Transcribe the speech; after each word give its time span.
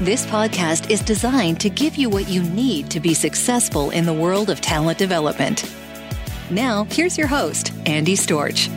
This 0.00 0.24
podcast 0.26 0.90
is 0.90 1.00
designed 1.00 1.58
to 1.60 1.68
give 1.68 1.96
you 1.96 2.08
what 2.08 2.28
you 2.28 2.40
need 2.40 2.88
to 2.92 3.00
be 3.00 3.14
successful 3.14 3.90
in 3.90 4.06
the 4.06 4.12
world 4.12 4.48
of 4.48 4.60
talent 4.60 4.96
development. 4.96 5.68
Now, 6.52 6.84
here's 6.84 7.18
your 7.18 7.26
host, 7.26 7.72
Andy 7.84 8.14
Storch. 8.14 8.68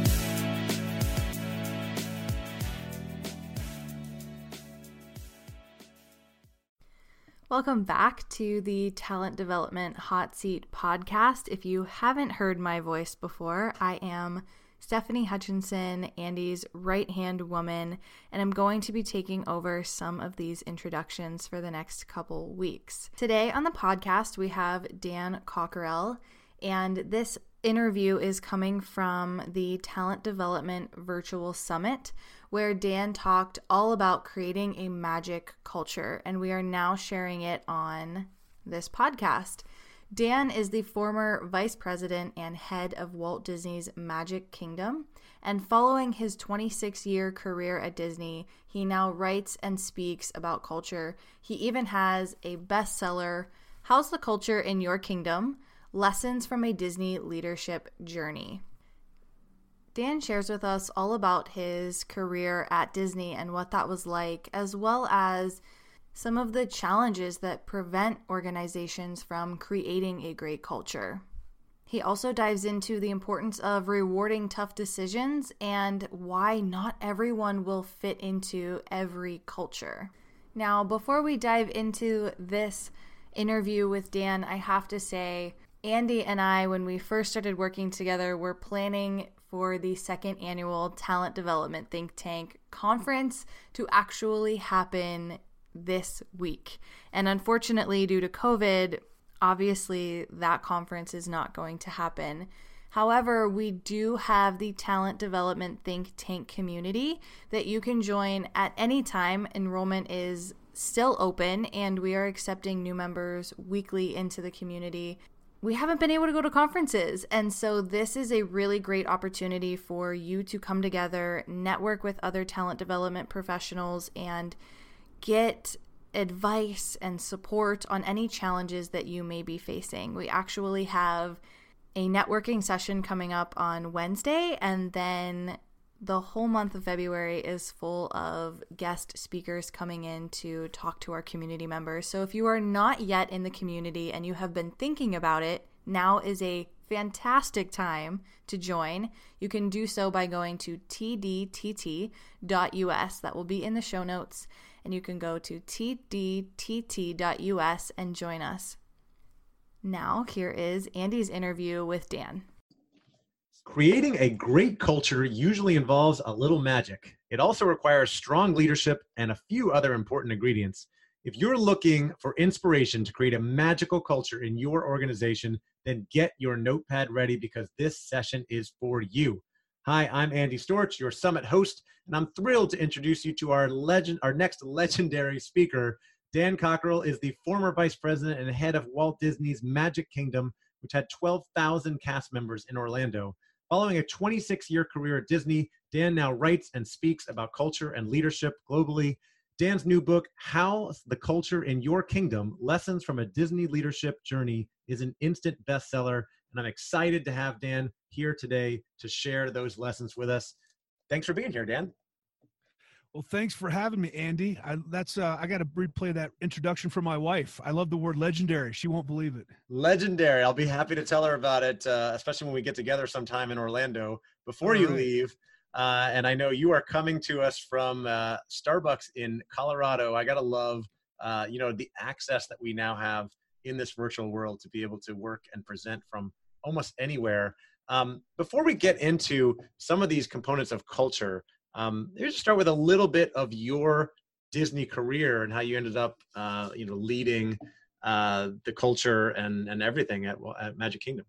Welcome 7.50 7.84
back 7.84 8.28
to 8.30 8.62
the 8.62 8.90
Talent 8.90 9.36
Development 9.36 9.96
Hot 9.98 10.36
Seat 10.36 10.66
podcast. 10.72 11.48
If 11.50 11.66
you 11.66 11.84
haven't 11.84 12.32
heard 12.32 12.58
my 12.58 12.80
voice 12.80 13.14
before, 13.14 13.76
I 13.80 14.00
am 14.02 14.42
Stephanie 14.82 15.26
Hutchinson, 15.26 16.06
Andy's 16.18 16.66
right 16.74 17.10
hand 17.12 17.40
woman, 17.50 18.00
and 18.32 18.42
I'm 18.42 18.50
going 18.50 18.82
to 18.82 18.92
be 18.92 19.04
taking 19.04 19.48
over 19.48 19.84
some 19.84 20.20
of 20.20 20.36
these 20.36 20.64
introductions 20.64 21.48
for 21.48 21.62
the 21.62 21.70
next 21.70 22.08
couple 22.08 22.52
weeks. 22.56 23.12
Today 23.16 23.52
on 23.52 23.64
the 23.64 23.70
podcast, 23.70 24.40
we 24.40 24.50
have 24.50 25.00
Dan 25.00 25.42
Cockerell, 25.46 26.18
and 26.64 26.98
this 26.98 27.38
interview 27.62 28.18
is 28.18 28.40
coming 28.40 28.82
from 28.82 29.44
the 29.48 29.78
Talent 29.84 30.24
Development 30.24 30.92
Virtual 30.98 31.54
Summit, 31.54 32.12
where 32.50 32.74
Dan 32.74 33.14
talked 33.14 33.60
all 33.70 33.94
about 33.94 34.26
creating 34.26 34.76
a 34.78 34.90
magic 34.90 35.54
culture, 35.64 36.24
and 36.26 36.40
we 36.40 36.52
are 36.52 36.64
now 36.64 36.96
sharing 36.96 37.44
it 37.44 37.64
on 37.68 38.26
this 38.66 38.90
podcast. 38.90 39.62
Dan 40.14 40.52
is 40.52 40.72
the 40.72 40.82
former 40.82 41.46
vice 41.46 41.76
president 41.76 42.34
and 42.36 42.58
head 42.58 42.94
of 42.96 43.14
Walt 43.14 43.46
Disney's 43.46 43.90
Magic 43.96 44.52
Kingdom. 44.52 45.06
And 45.42 45.66
following 45.66 46.12
his 46.12 46.36
26 46.36 47.06
year 47.06 47.32
career 47.32 47.80
at 47.80 47.96
Disney, 47.96 48.46
he 48.68 48.84
now 48.84 49.10
writes 49.10 49.58
and 49.64 49.80
speaks 49.80 50.32
about 50.36 50.64
culture. 50.64 51.16
He 51.40 51.56
even 51.56 51.88
has 51.88 52.36
a 52.44 52.58
bestseller, 52.58 53.46
How's 53.84 54.10
the 54.10 54.18
Culture 54.18 54.60
in 54.60 54.82
Your 54.82 55.00
Kingdom? 55.00 55.58
Lessons 55.94 56.46
from 56.46 56.64
a 56.66 56.74
Disney 56.74 57.18
Leadership 57.18 57.90
Journey. 58.04 58.62
Dan 59.94 60.22
shares 60.22 60.50
with 60.50 60.64
us 60.64 60.90
all 60.96 61.14
about 61.14 61.50
his 61.50 62.04
career 62.04 62.68
at 62.70 62.94
Disney 62.94 63.34
and 63.34 63.54
what 63.54 63.72
that 63.72 63.90
was 63.90 64.06
like, 64.06 64.50
as 64.54 64.76
well 64.76 65.08
as 65.08 65.62
some 66.14 66.38
of 66.38 66.54
the 66.54 66.66
challenges 66.66 67.38
that 67.40 67.66
prevent 67.66 68.20
organizations 68.30 69.24
from 69.24 69.58
creating 69.58 70.24
a 70.26 70.34
great 70.34 70.62
culture. 70.62 71.22
He 71.86 72.02
also 72.02 72.32
dives 72.32 72.64
into 72.64 73.00
the 73.00 73.10
importance 73.10 73.60
of 73.60 73.90
rewarding 73.90 74.48
tough 74.48 74.76
decisions 74.76 75.52
and 75.60 76.08
why 76.10 76.62
not 76.62 76.96
everyone 77.02 77.66
will 77.66 77.84
fit 77.84 78.20
into 78.22 78.82
every 78.90 79.42
culture. 79.46 80.10
Now, 80.56 80.84
before 80.84 81.22
we 81.22 81.36
dive 81.36 81.70
into 81.70 82.32
this 82.40 82.92
interview 83.34 83.90
with 83.90 84.12
Dan, 84.12 84.44
I 84.44 84.56
have 84.56 84.88
to 84.90 85.00
say, 85.00 85.56
Andy 85.84 86.24
and 86.24 86.40
I, 86.40 86.68
when 86.68 86.86
we 86.86 86.98
first 86.98 87.32
started 87.32 87.58
working 87.58 87.90
together, 87.90 88.38
were 88.38 88.54
planning 88.54 89.28
for 89.50 89.78
the 89.78 89.96
second 89.96 90.38
annual 90.38 90.92
Talent 90.92 91.36
Development 91.36 91.90
Think 91.90 92.14
Tank 92.16 92.60
conference 92.72 93.46
to 93.74 93.88
actually 93.92 94.58
happen 94.58 95.40
this 95.74 96.24
week. 96.38 96.80
And 97.12 97.28
unfortunately, 97.28 98.06
due 98.06 98.22
to 98.22 98.30
COVID, 98.30 99.00
obviously 99.42 100.26
that 100.30 100.62
conference 100.62 101.14
is 101.14 101.28
not 101.28 101.54
going 101.54 101.78
to 101.80 101.90
happen. 101.90 102.48
However, 102.92 103.48
we 103.48 103.72
do 103.72 104.18
have 104.18 104.60
the 104.60 104.74
talent 104.74 105.18
development 105.18 105.80
think 105.84 106.12
tank 106.18 106.50
community 106.50 107.22
that 107.50 107.66
you 107.66 107.80
can 107.80 108.02
join 108.02 108.50
at 108.54 108.74
any 108.78 109.02
time. 109.02 109.48
Enrollment 109.56 110.12
is 110.12 110.54
still 110.74 111.16
open 111.20 111.66
and 111.66 112.00
we 112.00 112.16
are 112.16 112.26
accepting 112.26 112.84
new 112.84 112.94
members 112.94 113.54
weekly 113.58 114.16
into 114.16 114.42
the 114.42 114.52
community. 114.52 115.20
We 115.62 115.76
haven't 115.76 116.00
been 116.00 116.12
able 116.12 116.26
to 116.26 116.34
go 116.34 116.42
to 116.42 116.50
conferences, 116.50 117.24
and 117.30 117.54
so 117.54 117.82
this 117.82 118.18
is 118.18 118.32
a 118.32 118.42
really 118.42 118.80
great 118.80 119.06
opportunity 119.06 119.76
for 119.76 120.12
you 120.12 120.42
to 120.42 120.58
come 120.58 120.82
together, 120.82 121.44
network 121.46 122.04
with 122.04 122.20
other 122.24 122.44
talent 122.44 122.80
development 122.80 123.30
professionals, 123.30 124.10
and 124.16 124.56
get 125.22 125.76
advice 126.14 126.98
and 127.02 127.22
support 127.22 127.86
on 127.90 128.04
any 128.04 128.28
challenges 128.28 128.90
that 128.90 129.06
you 129.06 129.24
may 129.24 129.42
be 129.42 129.58
facing. 129.58 130.14
We 130.14 130.28
actually 130.28 130.86
have 130.86 131.40
a 131.96 132.08
networking 132.08 132.64
session 132.64 133.02
coming 133.02 133.32
up 133.34 133.54
on 133.58 133.92
Wednesday, 133.92 134.58
and 134.62 134.92
then 134.94 135.58
the 136.02 136.20
whole 136.20 136.48
month 136.48 136.74
of 136.74 136.84
February 136.86 137.40
is 137.40 137.70
full 137.72 138.08
of 138.12 138.64
guest 138.76 139.18
speakers 139.18 139.70
coming 139.70 140.04
in 140.04 140.30
to 140.30 140.68
talk 140.70 141.00
to 141.02 141.12
our 141.12 141.22
community 141.22 141.68
members. 141.68 142.08
So 142.08 142.24
if 142.24 142.34
you 142.34 142.48
are 142.48 142.60
not 142.60 143.02
yet 143.02 143.30
in 143.30 143.44
the 143.44 143.52
community 143.52 144.12
and 144.12 144.26
you 144.26 144.34
have 144.34 144.54
been 144.54 144.72
thinking 144.72 145.14
about 145.14 145.44
it, 145.44 145.68
now 145.86 146.18
is 146.20 146.42
a 146.42 146.68
fantastic 146.90 147.72
time 147.72 148.22
to 148.48 148.58
join. 148.58 149.10
You 149.40 149.48
can 149.48 149.70
do 149.70 149.86
so 149.86 150.10
by 150.10 150.26
going 150.26 150.58
to 150.60 150.80
tdtt.us. 150.90 152.10
That 153.20 153.36
will 153.36 153.44
be 153.44 153.64
in 153.64 153.76
the 153.76 153.82
show 153.82 154.04
notes 154.04 154.48
and 154.84 154.94
you 154.94 155.02
can 155.02 155.20
go 155.20 155.38
to 155.40 155.60
tdtt.us 155.62 155.92
and 157.98 158.16
join 158.16 158.42
us. 158.42 158.78
Now, 159.84 160.26
here 160.30 160.52
is 160.52 160.88
Andy's 160.94 161.30
interview 161.30 161.86
with 161.86 162.08
Dan. 162.10 162.44
Creating 163.64 164.18
a 164.20 164.30
great 164.30 164.80
culture 164.80 165.24
usually 165.24 165.76
involves 165.76 166.22
a 166.26 166.34
little 166.34 166.62
magic. 166.62 167.16
It 167.30 167.40
also 167.40 167.66
requires 167.66 168.12
strong 168.12 168.54
leadership 168.54 169.00
and 169.18 169.32
a 169.32 169.40
few 169.50 169.72
other 169.72 169.94
important 169.94 170.34
ingredients. 170.34 170.88
If 171.24 171.38
you're 171.38 171.58
looking 171.58 172.12
for 172.20 172.34
inspiration 172.38 173.04
to 173.04 173.14
create 173.14 173.36
a 173.36 173.40
magical 173.40 174.02
culture 174.02 174.42
in 174.44 174.58
your 174.58 174.88
organization, 174.88 175.60
then 175.86 176.08
get 176.12 176.32
your 176.38 176.58
notepad 176.58 177.12
ready 177.12 177.38
because 177.38 177.70
this 177.78 178.00
session 178.00 178.44
is 178.50 178.74
for 178.80 179.02
you. 179.02 179.42
Hi, 179.88 180.08
I'm 180.14 180.32
Andy 180.32 180.60
Storch, 180.60 181.00
your 181.00 181.10
summit 181.10 181.44
host, 181.44 181.82
and 182.06 182.16
I'm 182.16 182.28
thrilled 182.36 182.70
to 182.70 182.80
introduce 182.80 183.26
you 183.26 183.34
to 183.38 183.52
our 183.52 183.68
legend, 183.68 184.20
our 184.22 184.32
next 184.32 184.64
legendary 184.64 185.40
speaker. 185.40 185.98
Dan 186.32 186.56
Cockerell 186.56 187.02
is 187.02 187.20
the 187.20 187.36
former 187.44 187.74
vice 187.74 187.96
president 187.96 188.40
and 188.40 188.56
head 188.56 188.76
of 188.76 188.86
Walt 188.94 189.20
Disney's 189.20 189.64
Magic 189.64 190.08
Kingdom, 190.12 190.54
which 190.84 190.94
had 190.94 191.10
12,000 191.10 192.00
cast 192.00 192.32
members 192.32 192.64
in 192.70 192.78
Orlando. 192.78 193.36
Following 193.72 193.98
a 193.98 194.04
26 194.04 194.70
year 194.70 194.86
career 194.86 195.18
at 195.18 195.28
Disney, 195.28 195.72
Dan 195.92 196.14
now 196.14 196.32
writes 196.32 196.70
and 196.76 196.88
speaks 196.88 197.28
about 197.28 197.50
culture 197.58 197.94
and 197.94 198.08
leadership 198.08 198.54
globally. 198.70 199.18
Dan's 199.58 199.88
new 199.88 200.00
book, 200.00 200.28
How 200.36 200.92
the 201.08 201.16
Culture 201.16 201.64
in 201.64 201.82
Your 201.82 202.04
Kingdom 202.04 202.56
Lessons 202.62 203.04
from 203.04 203.18
a 203.18 203.26
Disney 203.26 203.66
Leadership 203.66 204.24
Journey, 204.24 204.70
is 204.88 205.02
an 205.02 205.16
instant 205.22 205.58
bestseller 205.66 206.26
And 206.52 206.60
I'm 206.60 206.66
excited 206.66 207.26
to 207.26 207.32
have 207.32 207.60
Dan 207.60 207.92
here 208.10 208.36
today 208.38 208.84
to 209.00 209.08
share 209.08 209.50
those 209.50 209.78
lessons 209.78 210.18
with 210.18 210.30
us. 210.30 210.56
Thanks 211.10 211.26
for 211.26 211.34
being 211.34 211.52
here, 211.52 211.66
Dan. 211.66 211.92
Well, 213.14 213.26
thanks 213.30 213.54
for 213.54 213.70
having 213.70 214.00
me, 214.00 214.10
Andy. 214.12 214.58
I, 214.64 214.78
that's 214.90 215.18
uh, 215.18 215.38
I 215.40 215.46
got 215.46 215.58
to 215.58 215.66
replay 215.66 216.14
that 216.14 216.32
introduction 216.40 216.90
for 216.90 217.02
my 217.02 217.18
wife. 217.18 217.60
I 217.66 217.72
love 217.72 217.90
the 217.90 217.98
word 217.98 218.16
legendary. 218.16 218.72
She 218.72 218.88
won't 218.88 219.06
believe 219.06 219.36
it. 219.36 219.48
Legendary. 219.70 220.44
I'll 220.44 220.54
be 220.54 220.66
happy 220.66 220.96
to 220.96 221.04
tell 221.04 221.26
her 221.26 221.36
about 221.36 221.62
it, 221.62 221.86
uh, 221.86 222.14
especially 222.16 222.46
when 222.46 222.54
we 222.54 222.62
get 222.62 222.76
together 222.76 223.08
sometime 223.08 223.52
in 223.52 223.58
Orlando 223.58 224.22
before 224.46 224.76
you 224.76 224.88
leave. 224.88 225.36
Uh, 225.74 226.10
and 226.14 226.26
I 226.26 226.34
know 226.34 226.52
you 226.52 226.72
are 226.72 226.82
coming 226.82 227.20
to 227.22 227.42
us 227.42 227.60
from 227.60 228.08
uh, 228.08 228.38
Starbucks 228.50 229.10
in 229.16 229.42
Colorado. 229.54 230.16
I 230.16 230.24
gotta 230.24 230.42
love, 230.42 230.86
uh, 231.22 231.48
you 231.50 231.60
know, 231.60 231.74
the 231.74 231.90
access 232.00 232.48
that 232.48 232.58
we 232.62 232.74
now 232.74 232.96
have 232.96 233.30
in 233.66 233.78
this 233.78 233.92
virtual 233.92 234.32
world 234.32 234.60
to 234.62 234.70
be 234.70 234.84
able 234.84 235.00
to 235.00 235.14
work 235.14 235.44
and 235.54 235.66
present 235.66 236.02
from 236.10 236.32
almost 236.64 236.94
anywhere. 237.00 237.56
Um, 237.90 238.22
before 238.38 238.64
we 238.64 238.74
get 238.74 239.00
into 239.02 239.58
some 239.78 240.02
of 240.02 240.10
these 240.10 240.28
components 240.28 240.72
of 240.72 240.86
culture, 240.88 241.44
um, 241.76 242.12
let's 242.18 242.38
start 242.38 242.58
with 242.58 242.68
a 242.68 242.74
little 242.74 243.08
bit 243.08 243.32
of 243.34 243.54
your 243.54 244.12
Disney 244.52 244.86
career 244.86 245.44
and 245.44 245.52
how 245.52 245.62
you 245.62 245.78
ended 245.78 245.98
up, 245.98 246.18
uh, 246.36 246.70
you 246.76 246.86
know, 246.86 246.96
leading 246.96 247.58
uh, 248.04 248.50
the 248.66 248.74
culture 248.74 249.30
and 249.30 249.70
and 249.70 249.82
everything 249.82 250.26
at, 250.26 250.38
at 250.60 250.78
Magic 250.78 251.02
Kingdom. 251.02 251.26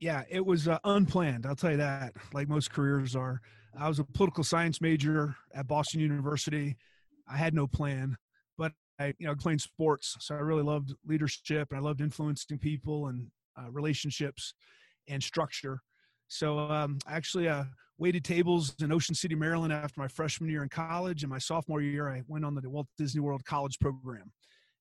Yeah, 0.00 0.24
it 0.30 0.44
was 0.44 0.66
uh, 0.66 0.78
unplanned. 0.84 1.46
I'll 1.46 1.56
tell 1.56 1.72
you 1.72 1.76
that. 1.76 2.14
Like 2.32 2.48
most 2.48 2.72
careers 2.72 3.14
are. 3.14 3.40
I 3.78 3.88
was 3.88 3.98
a 3.98 4.04
political 4.04 4.42
science 4.42 4.80
major 4.80 5.36
at 5.54 5.68
Boston 5.68 6.00
University. 6.00 6.76
I 7.28 7.36
had 7.36 7.54
no 7.54 7.66
plan, 7.66 8.16
but 8.58 8.72
I, 8.98 9.14
you 9.18 9.26
know, 9.26 9.34
playing 9.34 9.60
sports, 9.60 10.16
so 10.20 10.34
I 10.34 10.38
really 10.38 10.62
loved 10.62 10.94
leadership 11.06 11.68
and 11.70 11.78
I 11.78 11.82
loved 11.82 12.00
influencing 12.00 12.58
people 12.58 13.06
and 13.06 13.28
uh, 13.58 13.70
relationships 13.70 14.54
and 15.08 15.22
structure. 15.22 15.80
So 16.28 16.58
um, 16.58 16.98
I 17.06 17.14
actually 17.14 17.48
uh, 17.48 17.64
waited 17.98 18.24
tables 18.24 18.74
in 18.80 18.92
Ocean 18.92 19.14
City, 19.14 19.34
Maryland 19.34 19.72
after 19.72 20.00
my 20.00 20.08
freshman 20.08 20.48
year 20.48 20.62
in 20.62 20.68
college. 20.68 21.22
And 21.22 21.30
my 21.30 21.38
sophomore 21.38 21.82
year, 21.82 22.08
I 22.08 22.22
went 22.28 22.44
on 22.44 22.54
the 22.54 22.68
Walt 22.68 22.86
Disney 22.96 23.20
World 23.20 23.44
College 23.44 23.78
program. 23.78 24.32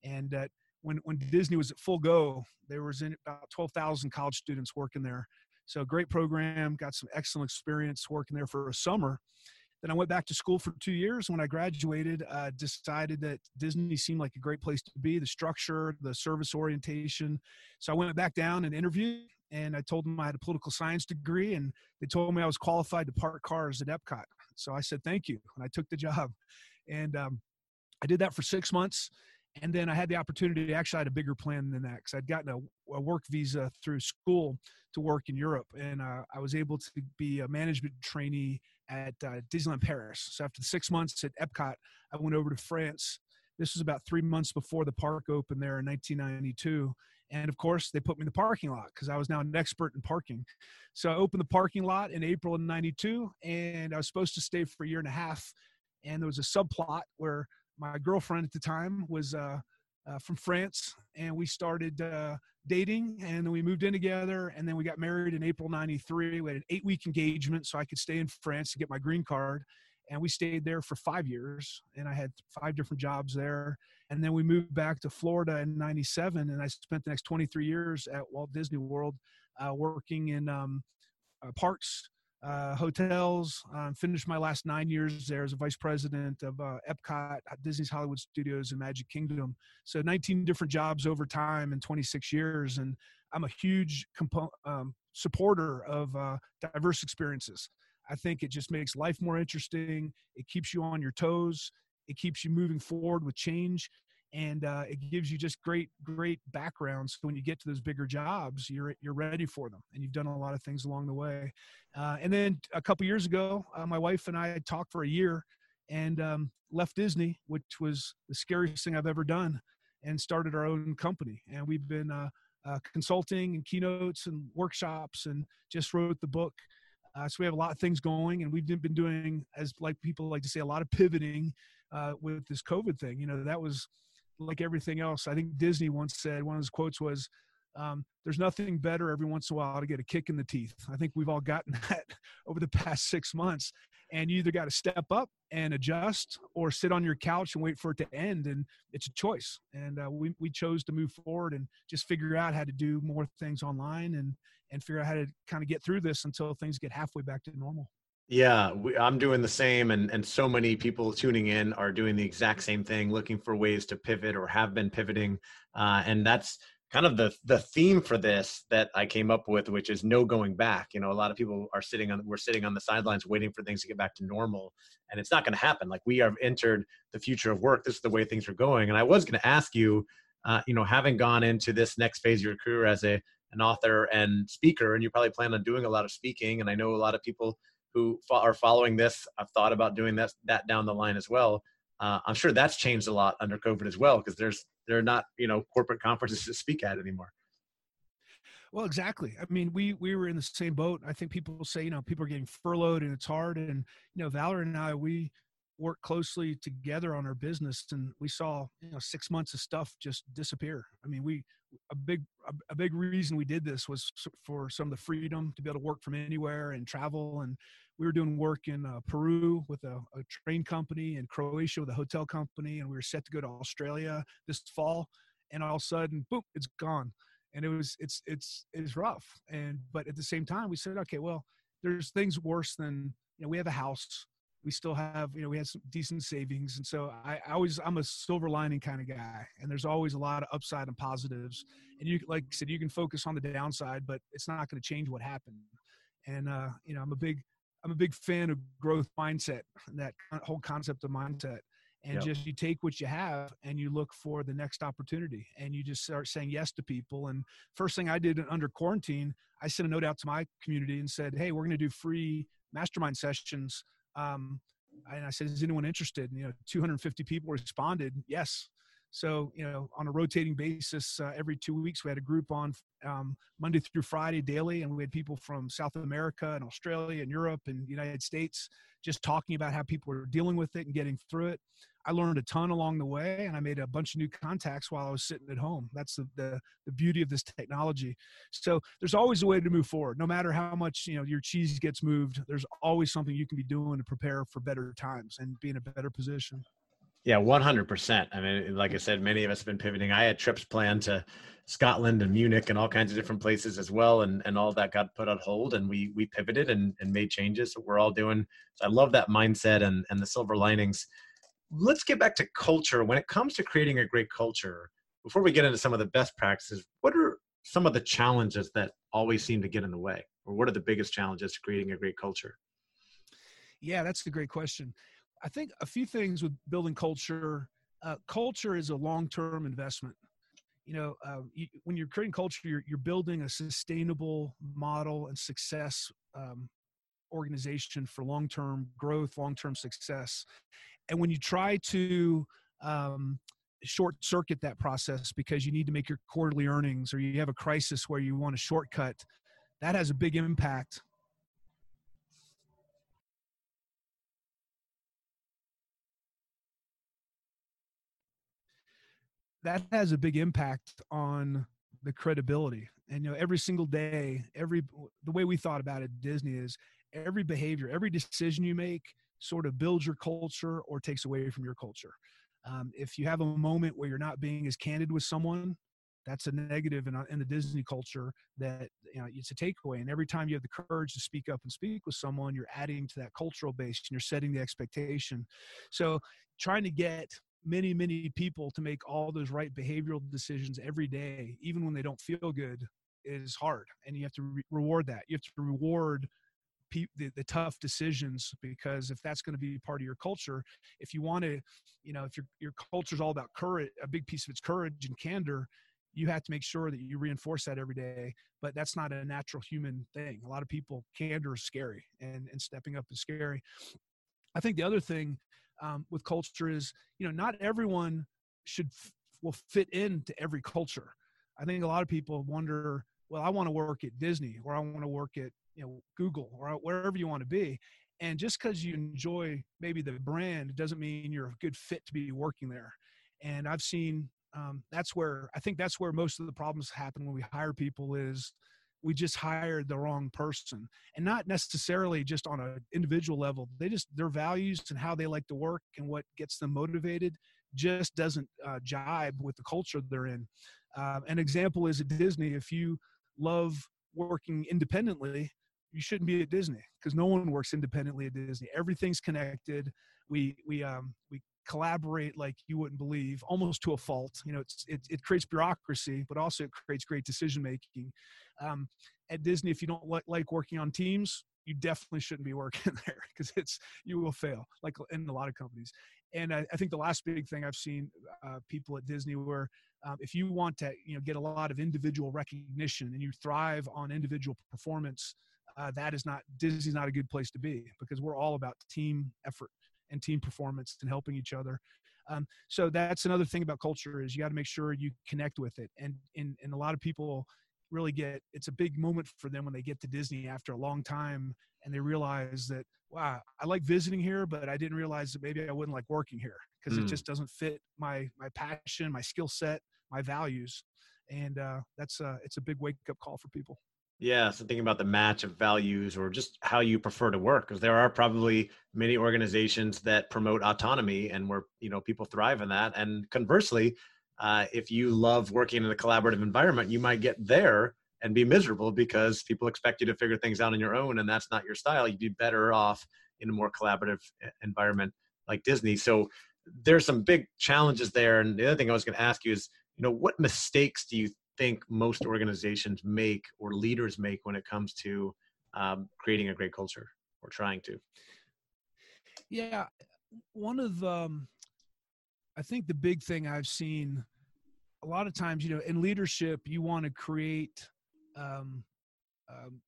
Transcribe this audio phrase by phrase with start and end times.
[0.04, 0.48] And uh,
[0.82, 5.04] when, when Disney was at full go, there was in about 12,000 college students working
[5.04, 5.28] there.
[5.66, 9.20] So great program, got some excellent experience working there for a summer.
[9.82, 11.30] Then I went back to school for two years.
[11.30, 15.26] When I graduated, uh, decided that Disney seemed like a great place to be, the
[15.26, 17.40] structure, the service orientation.
[17.80, 20.72] So I went back down and interviewed and I told them I had a political
[20.72, 24.24] science degree, and they told me I was qualified to park cars at Epcot.
[24.56, 26.32] So I said thank you, and I took the job,
[26.88, 27.40] and um,
[28.02, 29.10] I did that for six months,
[29.62, 30.74] and then I had the opportunity.
[30.74, 33.72] Actually, I had a bigger plan than that because I'd gotten a, a, work visa
[33.84, 34.58] through school
[34.94, 39.16] to work in Europe, and uh, I was able to be a management trainee at
[39.24, 40.28] uh, Disneyland Paris.
[40.32, 41.74] So after six months at Epcot,
[42.14, 43.20] I went over to France.
[43.58, 46.94] This was about three months before the park opened there in 1992
[47.32, 49.56] and of course, they put me in the parking lot because I was now an
[49.56, 50.46] expert in parking.
[50.94, 54.42] So I opened the parking lot in April of 92, and I was supposed to
[54.42, 55.54] stay for a year and a half.
[56.04, 57.48] And there was a subplot where
[57.78, 59.60] my girlfriend at the time was uh,
[60.10, 64.68] uh, from France, and we started uh, dating, and then we moved in together, and
[64.68, 66.42] then we got married in April 93.
[66.42, 69.00] We had an eight week engagement so I could stay in France to get my
[69.00, 69.64] green card
[70.10, 73.78] and we stayed there for five years and i had five different jobs there
[74.10, 77.66] and then we moved back to florida in 97 and i spent the next 23
[77.66, 79.16] years at walt disney world
[79.60, 80.82] uh, working in um,
[81.46, 82.10] uh, parks
[82.46, 86.78] uh, hotels um, finished my last nine years there as a vice president of uh,
[86.90, 92.32] epcot disney's hollywood studios and magic kingdom so 19 different jobs over time in 26
[92.32, 92.96] years and
[93.34, 96.38] i'm a huge compo- um, supporter of uh,
[96.74, 97.70] diverse experiences
[98.10, 100.12] I think it just makes life more interesting.
[100.36, 101.72] It keeps you on your toes.
[102.08, 103.90] It keeps you moving forward with change.
[104.34, 107.14] And uh, it gives you just great, great backgrounds.
[107.14, 110.12] So when you get to those bigger jobs, you're you're ready for them, and you've
[110.12, 111.52] done a lot of things along the way.
[111.98, 115.08] Uh, and then a couple years ago, uh, my wife and I talked for a
[115.08, 115.44] year,
[115.90, 119.62] and um, left Disney, which was the scariest thing I've ever done,
[120.04, 121.42] and started our own company.
[121.52, 122.30] And we've been uh,
[122.68, 126.54] uh, consulting and keynotes and workshops, and just wrote the book
[127.16, 130.00] uh, so we have a lot of things going, and we've been doing, as like
[130.02, 131.52] people like to say, a lot of pivoting
[132.22, 133.20] with this COVID thing.
[133.20, 133.88] You know, that was
[134.40, 135.28] like everything else.
[135.28, 137.30] I think Disney once said one of his quotes was,
[137.76, 140.44] um, "There's nothing better every once in a while to get a kick in the
[140.44, 142.06] teeth." I think we've all gotten that
[142.48, 143.72] over the past six months,
[144.12, 147.64] and you either got to step up and adjust or sit on your couch and
[147.64, 150.92] wait for it to end and it's a choice and uh, we, we chose to
[150.92, 154.34] move forward and just figure out how to do more things online and
[154.72, 157.44] and figure out how to kind of get through this until things get halfway back
[157.44, 157.90] to normal
[158.30, 162.16] yeah we, i'm doing the same and and so many people tuning in are doing
[162.16, 165.38] the exact same thing looking for ways to pivot or have been pivoting
[165.76, 166.60] uh, and that's
[166.92, 170.26] kind of the the theme for this that I came up with, which is no
[170.26, 170.90] going back.
[170.94, 173.52] You know, a lot of people are sitting on we're sitting on the sidelines waiting
[173.52, 174.74] for things to get back to normal,
[175.12, 175.88] and it's not going to happen.
[175.90, 177.84] Like we have entered the future of work.
[177.84, 178.90] This is the way things are going.
[178.90, 180.06] And I was going to ask you,
[180.46, 183.22] uh, you know, having gone into this next phase of your career as a
[183.52, 186.62] an author and speaker, and you probably plan on doing a lot of speaking.
[186.62, 187.58] And I know a lot of people
[187.94, 191.64] who are following this I've thought about doing that that down the line as well.
[192.00, 195.26] Uh, I'm sure that's changed a lot under COVID as well because there's they're not
[195.38, 197.32] you know corporate conferences to speak at anymore.
[198.72, 199.34] Well, exactly.
[199.42, 201.02] I mean, we we were in the same boat.
[201.06, 203.58] I think people say you know people are getting furloughed and it's hard.
[203.58, 203.84] And
[204.16, 205.32] you know, Valerie and I we
[205.80, 209.96] worked closely together on our business, and we saw you know six months of stuff
[210.02, 210.86] just disappear.
[211.06, 211.44] I mean, we
[211.92, 212.24] a big
[212.70, 214.12] a, big reason we did this was
[214.44, 217.56] for some of the freedom to be able to work from anywhere and travel and
[218.00, 221.90] we were doing work in uh, peru with a, a, train company and croatia with
[221.90, 225.10] a hotel company and we were set to go to australia this fall
[225.52, 227.12] and all of a sudden boom it's gone
[227.54, 229.26] and it was it's it's it's rough.
[229.50, 231.46] And but at the same time, we said, okay, well,
[231.84, 234.26] there's things worse than you know we have a house
[234.64, 237.80] we still have you know we had some decent savings and so I, I, always
[237.86, 240.98] i'm a silver lining kind of guy and there's always a lot of upside and
[240.98, 241.66] positives
[242.00, 244.82] and you like i said you can focus on the downside but it's not going
[244.82, 245.58] to change what happened
[246.28, 247.42] and uh you know i'm a big
[247.84, 249.62] i'm a big fan of growth mindset
[249.94, 250.14] that
[250.44, 251.60] whole concept of mindset
[252.06, 252.24] and yep.
[252.24, 255.84] just you take what you have and you look for the next opportunity and you
[255.84, 257.44] just start saying yes to people and
[257.76, 261.10] first thing i did under quarantine i sent a note out to my community and
[261.10, 263.84] said hey we're going to do free mastermind sessions
[264.16, 264.60] um,
[265.14, 266.30] and I said, is anyone interested?
[266.30, 268.70] And, you know, 250 people responded, yes.
[269.12, 272.52] So, you know, on a rotating basis, uh, every two weeks, we had a group
[272.52, 272.74] on
[273.04, 277.32] um, Monday through Friday daily, and we had people from South America and Australia and
[277.32, 278.70] Europe and United States
[279.04, 281.60] just talking about how people were dealing with it and getting through it.
[282.10, 284.90] I learned a ton along the way, and I made a bunch of new contacts
[284.90, 285.92] while I was sitting at home.
[285.94, 288.18] That's the, the, the beauty of this technology.
[288.50, 290.18] So there's always a way to move forward.
[290.18, 293.58] No matter how much you know your cheese gets moved, there's always something you can
[293.58, 296.64] be doing to prepare for better times and be in a better position.
[297.26, 298.28] Yeah, 100%.
[298.32, 300.12] I mean, like I said, many of us have been pivoting.
[300.12, 301.24] I had trips planned to
[301.68, 304.24] Scotland and Munich and all kinds of different places as well.
[304.24, 307.30] And, and all that got put on hold and we, we pivoted and, and made
[307.30, 307.74] changes.
[307.74, 311.06] So we're all doing, so I love that mindset and, and the silver linings
[311.72, 313.04] let's get back to culture.
[313.04, 314.90] When it comes to creating a great culture,
[315.24, 318.72] before we get into some of the best practices, what are some of the challenges
[318.76, 320.24] that always seem to get in the way?
[320.46, 322.56] Or what are the biggest challenges to creating a great culture?
[323.82, 324.94] Yeah, that's a great question.
[325.44, 327.70] I think a few things with building culture.
[328.04, 330.16] Uh, culture is a long-term investment.
[330.86, 335.38] You know, uh, you, when you're creating culture, you're, you're, building a sustainable model and
[335.38, 336.68] success um,
[337.32, 340.46] organization for long-term growth, long-term success
[341.10, 342.46] and when you try to
[342.84, 343.40] um,
[343.84, 347.50] short circuit that process because you need to make your quarterly earnings or you have
[347.50, 349.16] a crisis where you want a shortcut
[349.82, 351.02] that has a big impact.
[359.64, 361.66] That has a big impact on
[362.04, 362.90] the credibility.
[363.10, 364.84] And you know every single day every
[365.26, 366.78] the way we thought about it disney is
[367.12, 369.02] every behavior every decision you make
[369.40, 372.12] sort of builds your culture or takes away from your culture.
[372.70, 375.76] Um, if you have a moment where you're not being as candid with someone,
[376.26, 380.02] that's a negative in, in the Disney culture that you know it's a takeaway.
[380.02, 382.68] And every time you have the courage to speak up and speak with someone, you're
[382.76, 385.46] adding to that cultural base and you're setting the expectation.
[385.90, 386.20] So
[386.60, 387.30] trying to get
[387.66, 392.02] many many people to make all those right behavioral decisions every day even when they
[392.02, 392.86] don't feel good
[393.26, 396.26] is hard and you have to re- reward that you have to reward
[396.92, 400.64] pe- the, the tough decisions because if that's going to be part of your culture
[401.00, 401.60] if you want to
[402.04, 404.60] you know if your your culture is all about courage a big piece of it's
[404.60, 405.68] courage and candor
[406.14, 409.26] you have to make sure that you reinforce that every day but that's not a
[409.26, 410.42] natural human thing.
[410.46, 413.62] A lot of people candor is scary and and stepping up is scary.
[414.56, 415.38] I think the other thing
[415.82, 418.26] um, with culture is you know not everyone
[418.66, 421.14] should f- will fit into every culture.
[421.60, 424.74] I think a lot of people wonder well i want to work at disney or
[424.74, 427.80] i want to work at you know google or wherever you want to be
[428.20, 432.14] and just because you enjoy maybe the brand doesn't mean you're a good fit to
[432.14, 432.94] be working there.
[433.42, 437.26] And i've seen um, that's where i think that's where most of the problems happen
[437.26, 438.54] when we hire people is
[439.02, 440.90] we just hired the wrong person.
[441.16, 445.28] And not necessarily just on an individual level they just their values and how they
[445.28, 447.36] like to work and what gets them motivated
[447.76, 450.46] just doesn't uh, jibe with the culture they're in.
[450.98, 452.98] Uh, an example is at disney if you
[453.38, 453.78] love
[454.16, 455.52] working independently
[455.92, 458.68] you shouldn't be at Disney because no one works independently at Disney.
[458.76, 459.92] Everything's connected.
[460.30, 464.42] We we um we collaborate like you wouldn't believe, almost to a fault.
[464.46, 468.12] You know, it's, it it creates bureaucracy, but also it creates great decision making.
[468.62, 468.90] Um,
[469.30, 472.98] at Disney, if you don't like, like working on teams, you definitely shouldn't be working
[473.06, 475.92] there because it's you will fail, like in a lot of companies.
[476.34, 478.12] And I, I think the last big thing I've seen
[478.46, 479.70] uh, people at Disney where
[480.06, 483.32] um, if you want to you know get a lot of individual recognition and you
[483.44, 485.36] thrive on individual performance
[485.80, 488.76] uh, that is not Disney's not a good place to be because we're all about
[488.90, 489.70] team effort
[490.12, 491.80] and team performance and helping each other.
[492.30, 495.58] Um, so that's another thing about culture is you got to make sure you connect
[495.58, 495.90] with it.
[495.98, 497.46] And, and and a lot of people
[497.92, 500.78] really get it's a big moment for them when they get to Disney after a
[500.78, 505.34] long time and they realize that wow I like visiting here but I didn't realize
[505.34, 507.04] that maybe I wouldn't like working here because mm.
[507.04, 509.82] it just doesn't fit my my passion my skill set
[510.12, 510.84] my values
[511.30, 513.78] and uh, that's a it's a big wake up call for people.
[514.22, 517.68] Yeah, so thinking about the match of values or just how you prefer to work,
[517.68, 522.62] because there are probably many organizations that promote autonomy and where you know people thrive
[522.62, 523.96] in that, and conversely,
[524.40, 528.44] uh, if you love working in a collaborative environment, you might get there and be
[528.44, 531.64] miserable because people expect you to figure things out on your own, and that's not
[531.64, 532.06] your style.
[532.06, 533.08] You'd be better off
[533.40, 534.20] in a more collaborative
[534.64, 535.14] environment
[535.48, 535.96] like Disney.
[535.96, 536.30] So
[536.84, 538.42] there's some big challenges there.
[538.42, 541.06] And the other thing I was going to ask you is, you know, what mistakes
[541.06, 545.36] do you think most organizations make or leaders make when it comes to
[545.76, 547.08] um, creating a great culture
[547.44, 548.00] or trying to?
[549.50, 549.86] Yeah,
[550.54, 551.48] one of um,
[552.58, 554.24] I think the big thing I've seen
[555.04, 557.88] a lot of times, you know, in leadership, you want to create,
[558.36, 558.84] um,
[559.50, 559.82] um,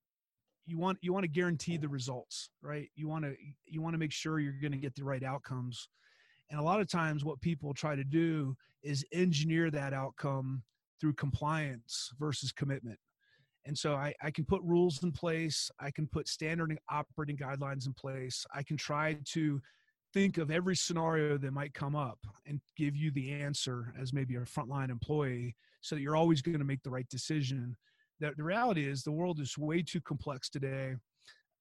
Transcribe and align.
you 0.66 0.78
want 0.78 0.98
you 1.01 1.13
want 1.13 1.24
to 1.24 1.30
guarantee 1.30 1.78
the 1.78 1.90
results, 1.90 2.50
right? 2.62 2.90
You 2.96 3.08
want 3.08 3.25
to 3.25 3.36
you 3.66 3.82
want 3.82 3.94
to 3.94 3.98
make 3.98 4.12
sure 4.12 4.40
you're 4.40 4.54
going 4.54 4.72
to 4.72 4.78
get 4.78 4.96
the 4.96 5.04
right 5.04 5.24
outcomes, 5.24 5.90
and 6.50 6.60
a 6.60 6.63
lot 6.63 6.82
of 6.82 6.90
times, 6.90 7.24
what 7.24 7.40
people 7.42 7.74
try 7.74 7.96
to 7.96 8.04
do 8.04 8.56
is 8.84 9.06
engineer 9.13 9.72
that 9.72 9.94
outcome 9.94 10.63
through 11.01 11.13
compliance 11.13 12.12
versus 12.20 12.51
commitment. 12.51 13.00
And 13.65 13.77
so 13.77 13.96
I, 13.96 14.13
I 14.22 14.31
can 14.31 14.46
put 14.46 14.62
rules 14.63 15.03
in 15.03 15.12
place. 15.12 15.70
I 15.79 15.91
can 15.91 16.08
put 16.08 16.27
standard 16.27 16.77
operating 16.89 17.38
guidelines 17.38 17.88
in 17.88 17.93
place. 17.93 18.46
I 18.53 18.63
can 18.63 18.77
try 18.77 19.17
to 19.34 19.60
think 20.13 20.38
of 20.38 20.51
every 20.51 20.75
scenario 20.75 21.38
that 21.38 21.51
might 21.51 21.74
come 21.74 21.96
up 21.96 22.20
and 22.46 22.62
give 22.77 22.96
you 22.96 23.12
the 23.12 23.31
answer 23.31 23.93
as 24.00 24.13
maybe 24.13 24.36
a 24.36 24.41
frontline 24.41 24.89
employee 24.89 25.55
so 25.81 25.96
that 25.96 26.01
you're 26.01 26.15
always 26.15 26.41
going 26.41 26.60
to 26.60 26.65
make 26.65 26.84
the 26.84 26.89
right 26.89 27.08
decision. 27.10 27.75
The, 28.20 28.31
the 28.38 28.43
reality 28.43 28.88
is 28.88 29.03
the 29.03 29.12
world 29.12 29.39
is 29.39 29.58
way 29.58 29.81
too 29.81 30.01
complex 30.01 30.50
today. 30.50 30.96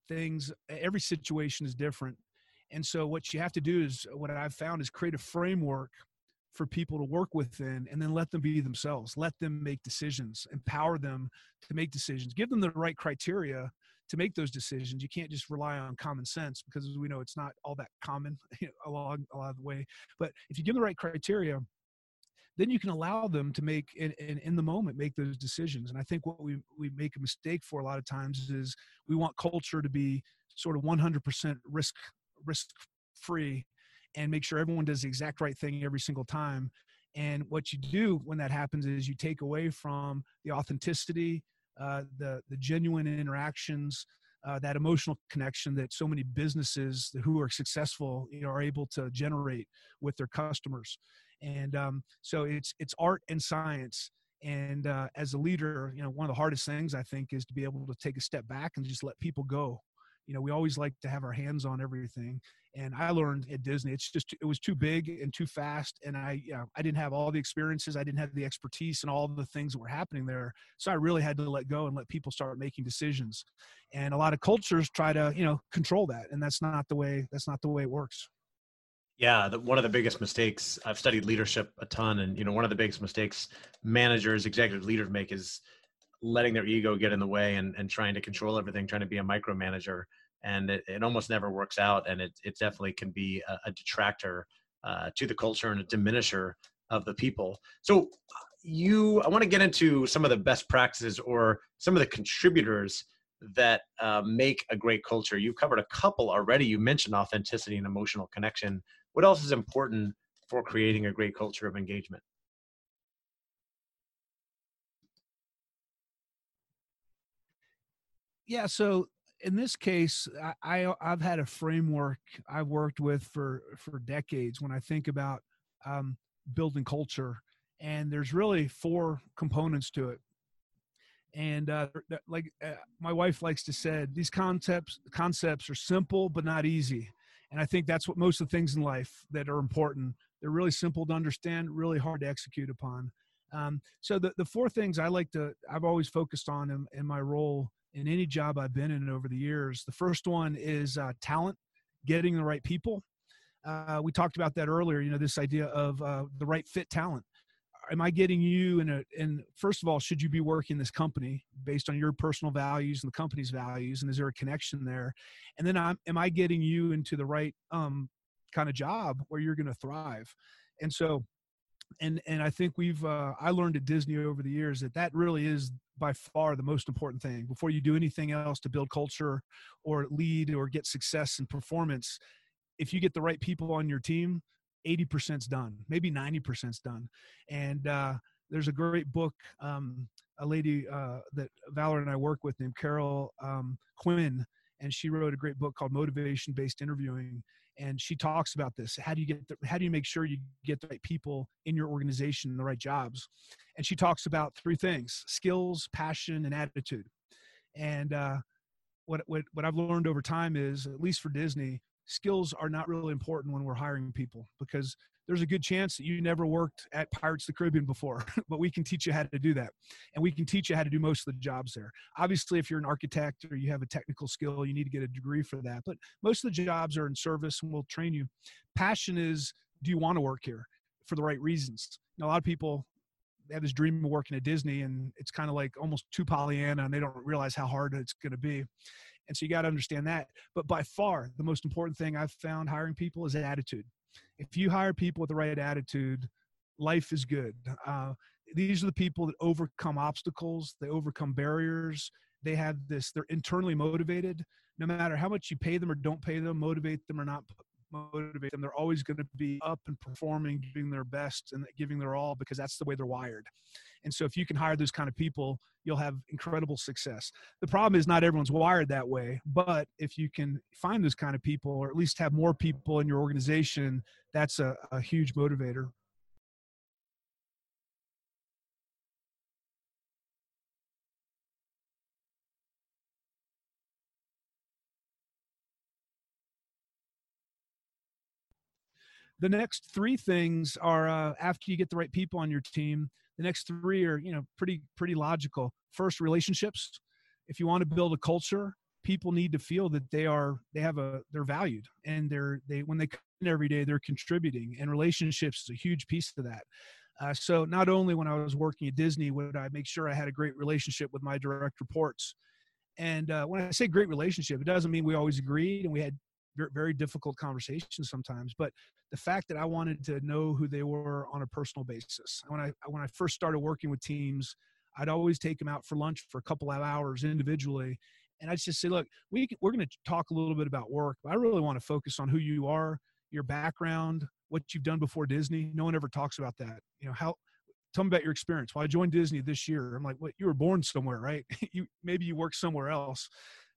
Things, 0.08 0.52
every 0.68 1.00
situation 1.00 1.64
is 1.64 1.74
different. 1.74 2.16
And 2.72 2.84
so 2.84 3.06
what 3.06 3.32
you 3.32 3.40
have 3.40 3.52
to 3.52 3.60
do 3.60 3.82
is 3.82 4.06
what 4.12 4.30
I've 4.30 4.54
found 4.54 4.80
is 4.80 4.90
create 4.90 5.14
a 5.14 5.18
framework 5.18 5.90
for 6.52 6.66
people 6.66 6.98
to 6.98 7.04
work 7.04 7.34
within 7.34 7.86
and 7.90 8.00
then 8.00 8.12
let 8.12 8.30
them 8.30 8.40
be 8.40 8.60
themselves. 8.60 9.16
Let 9.16 9.32
them 9.40 9.62
make 9.62 9.82
decisions 9.82 10.46
empower 10.52 10.98
them 10.98 11.28
to 11.68 11.74
make 11.74 11.90
decisions. 11.90 12.34
Give 12.34 12.50
them 12.50 12.60
the 12.60 12.70
right 12.70 12.96
criteria 12.96 13.70
to 14.08 14.16
make 14.16 14.34
those 14.34 14.50
decisions. 14.50 15.02
You 15.02 15.08
can't 15.08 15.30
just 15.30 15.50
rely 15.50 15.78
on 15.78 15.94
common 15.96 16.24
sense 16.24 16.62
because 16.62 16.98
we 16.98 17.08
know 17.08 17.20
it's 17.20 17.36
not 17.36 17.52
all 17.64 17.76
that 17.76 17.88
common 18.04 18.38
along 18.86 19.26
a 19.32 19.38
lot 19.38 19.50
of 19.50 19.56
the 19.56 19.62
way. 19.62 19.86
But 20.18 20.32
if 20.48 20.58
you 20.58 20.64
give 20.64 20.74
them 20.74 20.80
the 20.80 20.86
right 20.86 20.96
criteria 20.96 21.60
then 22.56 22.68
you 22.68 22.78
can 22.78 22.90
allow 22.90 23.26
them 23.26 23.54
to 23.54 23.62
make 23.62 23.88
in, 23.96 24.12
in, 24.18 24.36
in, 24.38 24.54
the 24.54 24.62
moment 24.62 24.98
make 24.98 25.14
those 25.16 25.38
decisions. 25.38 25.88
And 25.88 25.98
i 25.98 26.02
think 26.02 26.26
what 26.26 26.42
we, 26.42 26.58
we 26.78 26.90
make 26.94 27.16
a 27.16 27.20
mistake 27.20 27.62
for 27.64 27.80
a 27.80 27.84
lot 27.84 27.96
of 27.96 28.04
times 28.04 28.50
is 28.50 28.76
we 29.08 29.16
want 29.16 29.34
culture 29.38 29.80
to 29.80 29.88
be 29.88 30.22
sort 30.56 30.76
of 30.76 30.82
100% 30.82 31.56
risk 31.64 31.94
risk 32.44 32.66
free 33.14 33.64
and 34.16 34.30
make 34.30 34.44
sure 34.44 34.58
everyone 34.58 34.84
does 34.84 35.02
the 35.02 35.08
exact 35.08 35.40
right 35.40 35.56
thing 35.56 35.84
every 35.84 36.00
single 36.00 36.24
time. 36.24 36.70
And 37.16 37.44
what 37.48 37.72
you 37.72 37.78
do 37.78 38.20
when 38.24 38.38
that 38.38 38.50
happens 38.50 38.86
is 38.86 39.08
you 39.08 39.14
take 39.14 39.40
away 39.40 39.70
from 39.70 40.24
the 40.44 40.52
authenticity, 40.52 41.42
uh, 41.80 42.02
the 42.18 42.40
the 42.48 42.56
genuine 42.56 43.06
interactions, 43.06 44.06
uh, 44.46 44.58
that 44.60 44.76
emotional 44.76 45.18
connection 45.30 45.74
that 45.74 45.92
so 45.92 46.06
many 46.06 46.22
businesses 46.22 47.10
who 47.24 47.40
are 47.40 47.48
successful 47.48 48.28
you 48.30 48.42
know, 48.42 48.48
are 48.48 48.62
able 48.62 48.86
to 48.86 49.10
generate 49.10 49.66
with 50.00 50.16
their 50.16 50.28
customers. 50.28 50.98
And 51.42 51.74
um, 51.74 52.02
so 52.22 52.44
it's 52.44 52.74
it's 52.78 52.94
art 52.98 53.22
and 53.28 53.42
science. 53.42 54.10
And 54.42 54.86
uh, 54.86 55.08
as 55.16 55.34
a 55.34 55.38
leader, 55.38 55.92
you 55.94 56.02
know, 56.02 56.08
one 56.08 56.24
of 56.24 56.34
the 56.34 56.38
hardest 56.38 56.64
things 56.64 56.94
I 56.94 57.02
think 57.02 57.32
is 57.32 57.44
to 57.46 57.54
be 57.54 57.64
able 57.64 57.86
to 57.86 57.94
take 58.00 58.16
a 58.16 58.22
step 58.22 58.46
back 58.48 58.72
and 58.76 58.86
just 58.86 59.02
let 59.02 59.18
people 59.18 59.44
go 59.44 59.82
you 60.30 60.34
know 60.34 60.40
we 60.40 60.52
always 60.52 60.78
like 60.78 60.94
to 61.02 61.08
have 61.08 61.24
our 61.24 61.32
hands 61.32 61.64
on 61.64 61.80
everything 61.80 62.40
and 62.76 62.94
i 62.94 63.10
learned 63.10 63.44
at 63.52 63.64
disney 63.64 63.92
it's 63.92 64.12
just 64.12 64.32
it 64.40 64.44
was 64.44 64.60
too 64.60 64.76
big 64.76 65.08
and 65.08 65.34
too 65.34 65.46
fast 65.46 65.98
and 66.06 66.16
i 66.16 66.40
you 66.46 66.52
know, 66.52 66.64
i 66.76 66.82
didn't 66.82 66.98
have 66.98 67.12
all 67.12 67.32
the 67.32 67.38
experiences 67.38 67.96
i 67.96 68.04
didn't 68.04 68.20
have 68.20 68.32
the 68.36 68.44
expertise 68.44 69.02
and 69.02 69.10
all 69.10 69.26
the 69.26 69.46
things 69.46 69.72
that 69.72 69.80
were 69.80 69.88
happening 69.88 70.24
there 70.24 70.52
so 70.78 70.92
i 70.92 70.94
really 70.94 71.20
had 71.20 71.36
to 71.36 71.50
let 71.50 71.66
go 71.66 71.88
and 71.88 71.96
let 71.96 72.08
people 72.08 72.30
start 72.30 72.60
making 72.60 72.84
decisions 72.84 73.44
and 73.92 74.14
a 74.14 74.16
lot 74.16 74.32
of 74.32 74.38
cultures 74.40 74.88
try 74.90 75.12
to 75.12 75.32
you 75.34 75.44
know 75.44 75.60
control 75.72 76.06
that 76.06 76.26
and 76.30 76.40
that's 76.40 76.62
not 76.62 76.86
the 76.88 76.94
way 76.94 77.26
that's 77.32 77.48
not 77.48 77.60
the 77.60 77.68
way 77.68 77.82
it 77.82 77.90
works. 77.90 78.28
Yeah, 79.18 79.48
the, 79.48 79.60
one 79.60 79.76
of 79.76 79.82
the 79.82 79.90
biggest 79.90 80.18
mistakes 80.18 80.78
I've 80.86 80.98
studied 80.98 81.26
leadership 81.26 81.72
a 81.78 81.84
ton, 81.84 82.20
and 82.20 82.38
you 82.38 82.44
know, 82.44 82.52
one 82.52 82.64
of 82.64 82.70
the 82.70 82.76
biggest 82.76 83.02
mistakes 83.02 83.48
managers, 83.84 84.46
executive 84.46 84.86
leaders 84.86 85.10
make 85.10 85.30
is 85.30 85.60
letting 86.22 86.54
their 86.54 86.66
ego 86.66 86.96
get 86.96 87.12
in 87.12 87.20
the 87.20 87.26
way 87.26 87.56
and, 87.56 87.74
and 87.78 87.88
trying 87.88 88.14
to 88.14 88.20
control 88.20 88.58
everything, 88.58 88.86
trying 88.86 89.00
to 89.00 89.06
be 89.06 89.18
a 89.18 89.22
micromanager. 89.22 90.02
And 90.44 90.70
it, 90.70 90.84
it 90.86 91.02
almost 91.02 91.30
never 91.30 91.50
works 91.50 91.78
out. 91.78 92.08
And 92.08 92.20
it, 92.20 92.32
it 92.44 92.58
definitely 92.58 92.92
can 92.92 93.10
be 93.10 93.42
a, 93.48 93.58
a 93.66 93.72
detractor 93.72 94.46
uh, 94.84 95.10
to 95.16 95.26
the 95.26 95.34
culture 95.34 95.72
and 95.72 95.80
a 95.80 95.84
diminisher 95.84 96.52
of 96.90 97.04
the 97.04 97.14
people. 97.14 97.58
So 97.82 98.08
you, 98.62 99.20
I 99.22 99.28
want 99.28 99.42
to 99.42 99.48
get 99.48 99.62
into 99.62 100.06
some 100.06 100.24
of 100.24 100.30
the 100.30 100.36
best 100.36 100.68
practices 100.68 101.18
or 101.18 101.60
some 101.78 101.94
of 101.94 102.00
the 102.00 102.06
contributors 102.06 103.04
that 103.54 103.82
uh, 104.00 104.22
make 104.24 104.66
a 104.70 104.76
great 104.76 105.02
culture. 105.04 105.38
You've 105.38 105.56
covered 105.56 105.78
a 105.78 105.86
couple 105.86 106.30
already. 106.30 106.66
You 106.66 106.78
mentioned 106.78 107.14
authenticity 107.14 107.76
and 107.78 107.86
emotional 107.86 108.28
connection. 108.32 108.82
What 109.12 109.24
else 109.24 109.44
is 109.44 109.52
important 109.52 110.14
for 110.48 110.62
creating 110.62 111.06
a 111.06 111.12
great 111.12 111.34
culture 111.34 111.66
of 111.66 111.76
engagement? 111.76 112.22
Yeah. 118.50 118.66
So 118.66 119.06
in 119.44 119.54
this 119.54 119.76
case, 119.76 120.26
I, 120.60 120.92
I 121.00 121.08
have 121.08 121.22
had 121.22 121.38
a 121.38 121.46
framework 121.46 122.18
I've 122.48 122.66
worked 122.66 122.98
with 122.98 123.22
for 123.32 123.62
for 123.76 124.00
decades. 124.00 124.60
When 124.60 124.72
I 124.72 124.80
think 124.80 125.06
about 125.06 125.42
um, 125.86 126.16
building 126.52 126.84
culture, 126.84 127.36
and 127.80 128.10
there's 128.10 128.34
really 128.34 128.66
four 128.66 129.20
components 129.36 129.88
to 129.92 130.10
it. 130.10 130.20
And 131.32 131.70
uh, 131.70 131.86
like 132.26 132.52
uh, 132.60 132.72
my 132.98 133.12
wife 133.12 133.40
likes 133.40 133.62
to 133.64 133.72
say, 133.72 134.08
these 134.12 134.30
concepts 134.30 134.98
concepts 135.12 135.70
are 135.70 135.76
simple 135.76 136.28
but 136.28 136.44
not 136.44 136.66
easy. 136.66 137.08
And 137.52 137.60
I 137.60 137.66
think 137.66 137.86
that's 137.86 138.08
what 138.08 138.18
most 138.18 138.40
of 138.40 138.48
the 138.48 138.56
things 138.56 138.74
in 138.74 138.82
life 138.82 139.22
that 139.30 139.48
are 139.48 139.60
important. 139.60 140.16
They're 140.40 140.50
really 140.50 140.72
simple 140.72 141.06
to 141.06 141.12
understand, 141.12 141.70
really 141.70 142.00
hard 142.00 142.22
to 142.22 142.28
execute 142.28 142.68
upon. 142.68 143.12
Um, 143.52 143.80
so 144.00 144.18
the, 144.18 144.32
the 144.36 144.44
four 144.44 144.68
things 144.68 144.98
I 144.98 145.06
like 145.06 145.30
to, 145.32 145.52
I've 145.72 145.84
always 145.84 146.08
focused 146.08 146.48
on 146.48 146.70
in, 146.70 146.86
in 146.92 147.06
my 147.06 147.20
role 147.20 147.70
in 147.94 148.08
any 148.08 148.26
job 148.26 148.58
I've 148.58 148.74
been 148.74 148.90
in 148.90 149.08
over 149.08 149.28
the 149.28 149.36
years. 149.36 149.84
The 149.84 149.92
first 149.92 150.26
one 150.26 150.56
is 150.56 150.96
uh, 150.96 151.12
talent, 151.20 151.56
getting 152.06 152.36
the 152.36 152.44
right 152.44 152.62
people. 152.62 153.02
Uh, 153.66 154.00
we 154.02 154.12
talked 154.12 154.36
about 154.36 154.54
that 154.54 154.68
earlier. 154.68 155.00
You 155.00 155.10
know, 155.10 155.18
this 155.18 155.38
idea 155.38 155.66
of 155.66 156.00
uh, 156.00 156.24
the 156.38 156.46
right 156.46 156.66
fit 156.66 156.88
talent. 156.90 157.24
Am 157.92 158.00
I 158.00 158.10
getting 158.10 158.40
you 158.40 158.80
in 158.80 158.88
a? 158.88 159.02
And 159.18 159.42
first 159.56 159.82
of 159.82 159.88
all, 159.88 159.98
should 159.98 160.22
you 160.22 160.28
be 160.28 160.40
working 160.40 160.78
this 160.78 160.92
company 160.92 161.44
based 161.64 161.88
on 161.88 161.98
your 161.98 162.12
personal 162.12 162.52
values 162.52 163.02
and 163.02 163.12
the 163.12 163.16
company's 163.16 163.50
values? 163.50 164.02
And 164.02 164.10
is 164.10 164.16
there 164.16 164.28
a 164.28 164.32
connection 164.32 164.84
there? 164.84 165.12
And 165.58 165.66
then, 165.66 165.76
I'm, 165.76 165.98
am 166.06 166.16
I 166.16 166.28
getting 166.28 166.62
you 166.62 166.92
into 166.92 167.16
the 167.16 167.26
right 167.26 167.54
um, 167.72 168.08
kind 168.54 168.68
of 168.68 168.74
job 168.76 169.22
where 169.28 169.40
you're 169.40 169.56
going 169.56 169.66
to 169.66 169.74
thrive? 169.74 170.32
And 170.80 170.92
so, 170.92 171.24
and 172.00 172.20
and 172.26 172.42
I 172.42 172.50
think 172.50 172.74
we've 172.76 173.04
uh, 173.04 173.34
I 173.40 173.50
learned 173.50 173.76
at 173.76 173.84
Disney 173.84 174.16
over 174.16 174.42
the 174.42 174.50
years 174.50 174.80
that 174.80 174.94
that 174.94 175.14
really 175.14 175.46
is 175.46 175.70
by 175.98 176.12
far 176.12 176.56
the 176.56 176.62
most 176.62 176.88
important 176.88 177.22
thing. 177.22 177.46
Before 177.46 177.70
you 177.70 177.80
do 177.80 177.96
anything 177.96 178.32
else 178.32 178.58
to 178.60 178.68
build 178.68 178.90
culture 178.90 179.42
or 179.84 180.06
lead 180.10 180.54
or 180.54 180.68
get 180.68 180.86
success 180.86 181.38
and 181.38 181.48
performance 181.48 182.18
if 182.80 182.94
you 182.94 182.98
get 182.98 183.14
the 183.14 183.20
right 183.20 183.40
people 183.40 183.72
on 183.72 183.88
your 183.88 184.00
team 184.00 184.42
80% 184.88 185.38
is 185.38 185.46
done 185.46 185.76
maybe 185.88 186.10
90% 186.10 186.70
is 186.70 186.78
done. 186.80 187.08
And 187.48 187.86
uh, 187.86 188.14
there's 188.48 188.68
a 188.68 188.72
great 188.72 189.12
book 189.12 189.34
um, 189.60 190.08
a 190.40 190.46
lady 190.46 190.88
uh, 190.88 191.18
that 191.34 191.50
Valerie 191.68 192.02
and 192.02 192.10
I 192.10 192.16
work 192.16 192.42
with 192.42 192.58
named 192.58 192.76
Carol 192.76 193.34
um, 193.42 193.78
Quinn 193.96 194.44
and 194.80 194.92
she 194.92 195.10
wrote 195.10 195.34
a 195.34 195.36
great 195.36 195.58
book 195.58 195.74
called 195.74 195.92
motivation 195.92 196.54
based 196.54 196.80
interviewing 196.80 197.42
and 197.80 198.00
she 198.00 198.14
talks 198.14 198.54
about 198.54 198.72
this 198.76 198.98
how 199.00 199.14
do 199.14 199.20
you 199.20 199.26
get 199.26 199.46
the, 199.48 199.56
how 199.64 199.78
do 199.78 199.84
you 199.84 199.90
make 199.90 200.06
sure 200.06 200.24
you 200.24 200.38
get 200.64 200.80
the 200.80 200.88
right 200.88 201.02
people 201.02 201.48
in 201.66 201.74
your 201.74 201.88
organization 201.88 202.56
the 202.56 202.64
right 202.64 202.78
jobs? 202.78 203.28
And 203.76 203.86
she 203.86 203.96
talks 203.96 204.26
about 204.26 204.54
three 204.62 204.76
things 204.76 205.24
skills 205.26 205.88
passion 205.92 206.44
and 206.44 206.54
attitude. 206.54 207.06
And 207.76 208.12
uh, 208.12 208.38
what, 209.06 209.22
what 209.26 209.42
what 209.52 209.64
i've 209.64 209.74
learned 209.74 210.06
over 210.06 210.22
time 210.22 210.56
is 210.56 210.86
at 210.86 211.00
least 211.00 211.20
for 211.20 211.30
disney 211.30 211.80
skills 212.06 212.54
are 212.58 212.68
not 212.68 212.88
really 212.88 213.12
important 213.12 213.52
when 213.52 213.64
we're 213.64 213.74
hiring 213.74 214.12
people 214.12 214.48
because 214.60 214.96
there's 215.30 215.42
a 215.42 215.46
good 215.46 215.62
chance 215.62 215.96
that 215.96 216.04
you 216.04 216.20
never 216.20 216.44
worked 216.44 216.88
at 216.92 217.10
Pirates 217.12 217.44
of 217.44 217.54
the 217.54 217.58
Caribbean 217.58 217.84
before, 217.84 218.24
but 218.48 218.58
we 218.58 218.70
can 218.70 218.82
teach 218.82 219.06
you 219.06 219.12
how 219.12 219.22
to 219.22 219.38
do 219.38 219.54
that. 219.54 219.70
And 220.14 220.22
we 220.22 220.32
can 220.32 220.44
teach 220.44 220.70
you 220.70 220.74
how 220.76 220.82
to 220.82 220.90
do 220.90 220.98
most 220.98 221.28
of 221.28 221.34
the 221.34 221.40
jobs 221.40 221.72
there. 221.74 221.92
Obviously, 222.18 222.58
if 222.58 222.68
you're 222.68 222.80
an 222.80 222.84
architect 222.84 223.44
or 223.48 223.56
you 223.56 223.70
have 223.70 223.82
a 223.82 223.86
technical 223.86 224.26
skill, 224.26 224.66
you 224.66 224.74
need 224.74 224.84
to 224.84 224.90
get 224.90 225.02
a 225.02 225.08
degree 225.08 225.42
for 225.42 225.62
that. 225.62 225.82
But 225.86 225.96
most 226.22 226.44
of 226.44 226.50
the 226.50 226.64
jobs 226.64 226.98
are 226.98 227.06
in 227.06 227.14
service 227.14 227.60
and 227.62 227.70
we'll 227.70 227.86
train 227.88 228.12
you. 228.12 228.26
Passion 228.74 229.16
is 229.16 229.54
do 229.82 229.90
you 229.90 229.98
want 229.98 230.16
to 230.16 230.20
work 230.20 230.40
here? 230.42 230.66
for 231.10 231.16
the 231.16 231.22
right 231.22 231.40
reasons. 231.40 231.98
A 232.22 232.26
lot 232.26 232.38
of 232.38 232.44
people 232.44 232.86
have 233.52 233.62
this 233.62 233.72
dream 233.72 234.04
of 234.04 234.10
working 234.10 234.36
at 234.36 234.44
Disney, 234.44 234.82
and 234.82 235.12
it's 235.16 235.32
kind 235.32 235.50
of 235.50 235.56
like 235.56 235.72
almost 235.78 236.04
too 236.12 236.24
Pollyanna, 236.24 236.84
and 236.84 236.94
they 236.94 237.00
don't 237.00 237.16
realize 237.26 237.54
how 237.54 237.66
hard 237.66 237.94
it's 237.94 238.12
going 238.12 238.30
to 238.30 238.38
be. 238.38 238.64
And 239.28 239.36
so 239.36 239.44
you 239.44 239.48
got 239.48 239.62
to 239.62 239.68
understand 239.68 240.06
that. 240.06 240.28
But 240.54 240.68
by 240.68 240.84
far, 240.84 241.28
the 241.36 241.42
most 241.42 241.64
important 241.64 241.98
thing 241.98 242.16
I've 242.16 242.30
found 242.30 242.68
hiring 242.68 242.94
people 242.94 243.26
is 243.26 243.34
attitude. 243.34 243.84
If 244.40 244.56
you 244.56 244.70
hire 244.70 244.94
people 244.94 245.20
with 245.20 245.28
the 245.28 245.34
right 245.34 245.58
attitude, 245.58 246.26
life 246.78 247.12
is 247.12 247.26
good. 247.26 247.54
Uh, 247.86 248.14
these 248.54 248.82
are 248.82 248.86
the 248.86 248.92
people 248.92 249.26
that 249.26 249.34
overcome 249.38 249.98
obstacles, 249.98 250.74
they 250.80 250.88
overcome 250.88 251.34
barriers. 251.34 252.10
They 252.42 252.54
have 252.54 252.76
this, 252.88 253.12
they're 253.12 253.26
internally 253.28 253.74
motivated. 253.74 254.42
No 254.78 254.86
matter 254.86 255.14
how 255.14 255.28
much 255.28 255.48
you 255.50 255.58
pay 255.58 255.76
them 255.76 255.90
or 255.90 255.94
don't 255.94 256.22
pay 256.22 256.38
them, 256.38 256.58
motivate 256.58 257.06
them 257.06 257.20
or 257.20 257.26
not 257.26 257.44
motivate 257.92 258.52
them. 258.52 258.62
They're 258.62 258.74
always 258.74 259.02
going 259.02 259.18
to 259.18 259.26
be 259.36 259.60
up 259.62 259.80
and 259.86 260.00
performing, 260.00 260.62
doing 260.74 260.90
their 260.90 261.04
best 261.04 261.50
and 261.52 261.66
giving 261.76 261.98
their 261.98 262.14
all 262.14 262.34
because 262.34 262.56
that's 262.56 262.78
the 262.78 262.84
way 262.84 262.94
they're 262.94 263.04
wired. 263.04 263.44
And 264.04 264.12
so 264.12 264.24
if 264.24 264.36
you 264.36 264.46
can 264.46 264.56
hire 264.56 264.76
those 264.76 264.90
kind 264.90 265.08
of 265.08 265.16
people, 265.16 265.58
you'll 265.84 265.96
have 265.96 266.14
incredible 266.28 266.76
success. 266.76 267.30
The 267.60 267.66
problem 267.66 267.98
is 267.98 268.06
not 268.06 268.24
everyone's 268.24 268.50
wired 268.50 268.88
that 268.88 269.08
way, 269.08 269.40
but 269.46 269.88
if 269.98 270.18
you 270.18 270.28
can 270.30 270.60
find 270.72 271.04
those 271.04 271.14
kind 271.14 271.34
of 271.34 271.42
people 271.42 271.72
or 271.72 271.88
at 271.88 271.96
least 271.96 272.18
have 272.18 272.32
more 272.32 272.54
people 272.54 273.00
in 273.00 273.06
your 273.06 273.20
organization, 273.20 274.02
that's 274.32 274.58
a, 274.58 274.76
a 274.92 275.00
huge 275.00 275.34
motivator. 275.34 275.88
the 289.40 289.48
next 289.48 289.90
three 289.92 290.16
things 290.16 290.76
are 290.80 291.08
uh, 291.08 291.32
after 291.40 291.70
you 291.70 291.76
get 291.76 291.90
the 291.90 291.96
right 291.96 292.12
people 292.12 292.38
on 292.38 292.50
your 292.50 292.60
team 292.60 293.10
the 293.40 293.46
next 293.46 293.66
three 293.66 294.04
are 294.04 294.18
you 294.18 294.32
know 294.32 294.42
pretty 294.58 294.82
pretty 294.96 295.14
logical. 295.14 295.72
First 295.92 296.20
relationships. 296.20 297.00
If 297.48 297.58
you 297.58 297.66
want 297.66 297.80
to 297.80 297.86
build 297.86 298.12
a 298.12 298.18
culture 298.18 298.74
people 299.02 299.32
need 299.32 299.52
to 299.52 299.58
feel 299.58 299.88
that 299.88 300.10
they 300.10 300.26
are 300.26 300.56
they 300.74 300.80
have 300.80 300.98
a 300.98 301.20
they're 301.32 301.44
valued 301.44 301.86
and 302.04 302.28
they're 302.28 302.60
they 302.68 302.80
when 302.80 302.98
they 302.98 303.06
come 303.06 303.20
every 303.46 303.68
day 303.68 303.82
they're 303.84 304.00
contributing 304.04 304.76
and 304.78 304.90
relationships 304.90 305.62
is 305.62 305.70
a 305.70 305.74
huge 305.74 306.06
piece 306.06 306.32
to 306.32 306.42
that. 306.42 306.62
Uh, 307.20 307.34
so 307.34 307.64
not 307.64 307.88
only 307.88 308.14
when 308.14 308.26
i 308.26 308.34
was 308.34 308.54
working 308.54 308.88
at 308.88 308.94
disney 308.94 309.30
would 309.30 309.56
i 309.56 309.68
make 309.72 309.86
sure 309.86 310.08
i 310.08 310.14
had 310.14 310.28
a 310.28 310.32
great 310.32 310.56
relationship 310.56 311.10
with 311.12 311.22
my 311.22 311.38
direct 311.38 311.80
reports. 311.80 312.34
And 312.98 313.30
uh, 313.30 313.46
when 313.46 313.62
i 313.62 313.70
say 313.70 313.88
great 313.88 314.08
relationship 314.08 314.60
it 314.60 314.66
doesn't 314.66 314.90
mean 314.90 315.04
we 315.04 315.14
always 315.14 315.38
agreed 315.38 315.84
and 315.84 315.92
we 315.92 316.02
had 316.02 316.14
very 316.56 316.92
difficult 316.92 317.36
conversations 317.36 318.10
sometimes 318.10 318.54
but 318.58 318.72
the 319.10 319.16
fact 319.16 319.48
that 319.48 319.56
i 319.56 319.64
wanted 319.64 320.04
to 320.04 320.20
know 320.24 320.54
who 320.54 320.68
they 320.68 320.82
were 320.82 321.26
on 321.32 321.42
a 321.42 321.46
personal 321.46 321.84
basis. 321.84 322.42
When 322.48 322.60
i 322.60 322.70
when 322.86 323.02
i 323.02 323.06
first 323.06 323.34
started 323.34 323.58
working 323.58 323.90
with 323.90 324.00
teams 324.00 324.56
i'd 324.98 325.08
always 325.08 325.38
take 325.38 325.58
them 325.58 325.68
out 325.68 325.84
for 325.86 325.96
lunch 325.96 326.26
for 326.30 326.38
a 326.38 326.42
couple 326.42 326.70
of 326.70 326.82
hours 326.82 327.24
individually 327.24 327.98
and 328.40 328.50
i'd 328.50 328.58
just 328.58 328.80
say 328.80 328.88
look 328.88 329.06
we, 329.30 329.48
we're 329.60 329.72
going 329.72 329.86
to 329.86 329.96
talk 330.04 330.30
a 330.30 330.34
little 330.34 330.54
bit 330.54 330.66
about 330.66 330.90
work 330.90 331.16
but 331.22 331.32
i 331.32 331.34
really 331.34 331.60
want 331.60 331.78
to 331.78 331.84
focus 331.84 332.18
on 332.18 332.28
who 332.28 332.38
you 332.38 332.66
are 332.66 332.98
your 333.30 333.42
background 333.42 334.24
what 334.48 334.62
you've 334.74 334.82
done 334.82 334.98
before 334.98 335.26
disney. 335.26 335.70
No 335.74 335.84
one 335.84 335.94
ever 335.94 336.08
talks 336.08 336.38
about 336.38 336.56
that. 336.58 336.80
You 337.00 337.08
know 337.08 337.14
how 337.14 337.34
tell 337.94 338.04
me 338.04 338.08
about 338.08 338.22
your 338.22 338.32
experience. 338.32 338.74
Well 338.74 338.84
i 338.84 338.86
joined 338.86 339.12
disney 339.12 339.40
this 339.40 339.66
year. 339.66 339.96
I'm 339.96 340.02
like 340.02 340.16
what? 340.18 340.32
You 340.38 340.46
were 340.46 340.54
born 340.54 340.82
somewhere 340.82 341.18
right? 341.18 341.44
You 341.72 341.86
maybe 342.04 342.24
you 342.24 342.36
work 342.36 342.54
somewhere 342.54 342.90
else 342.90 343.28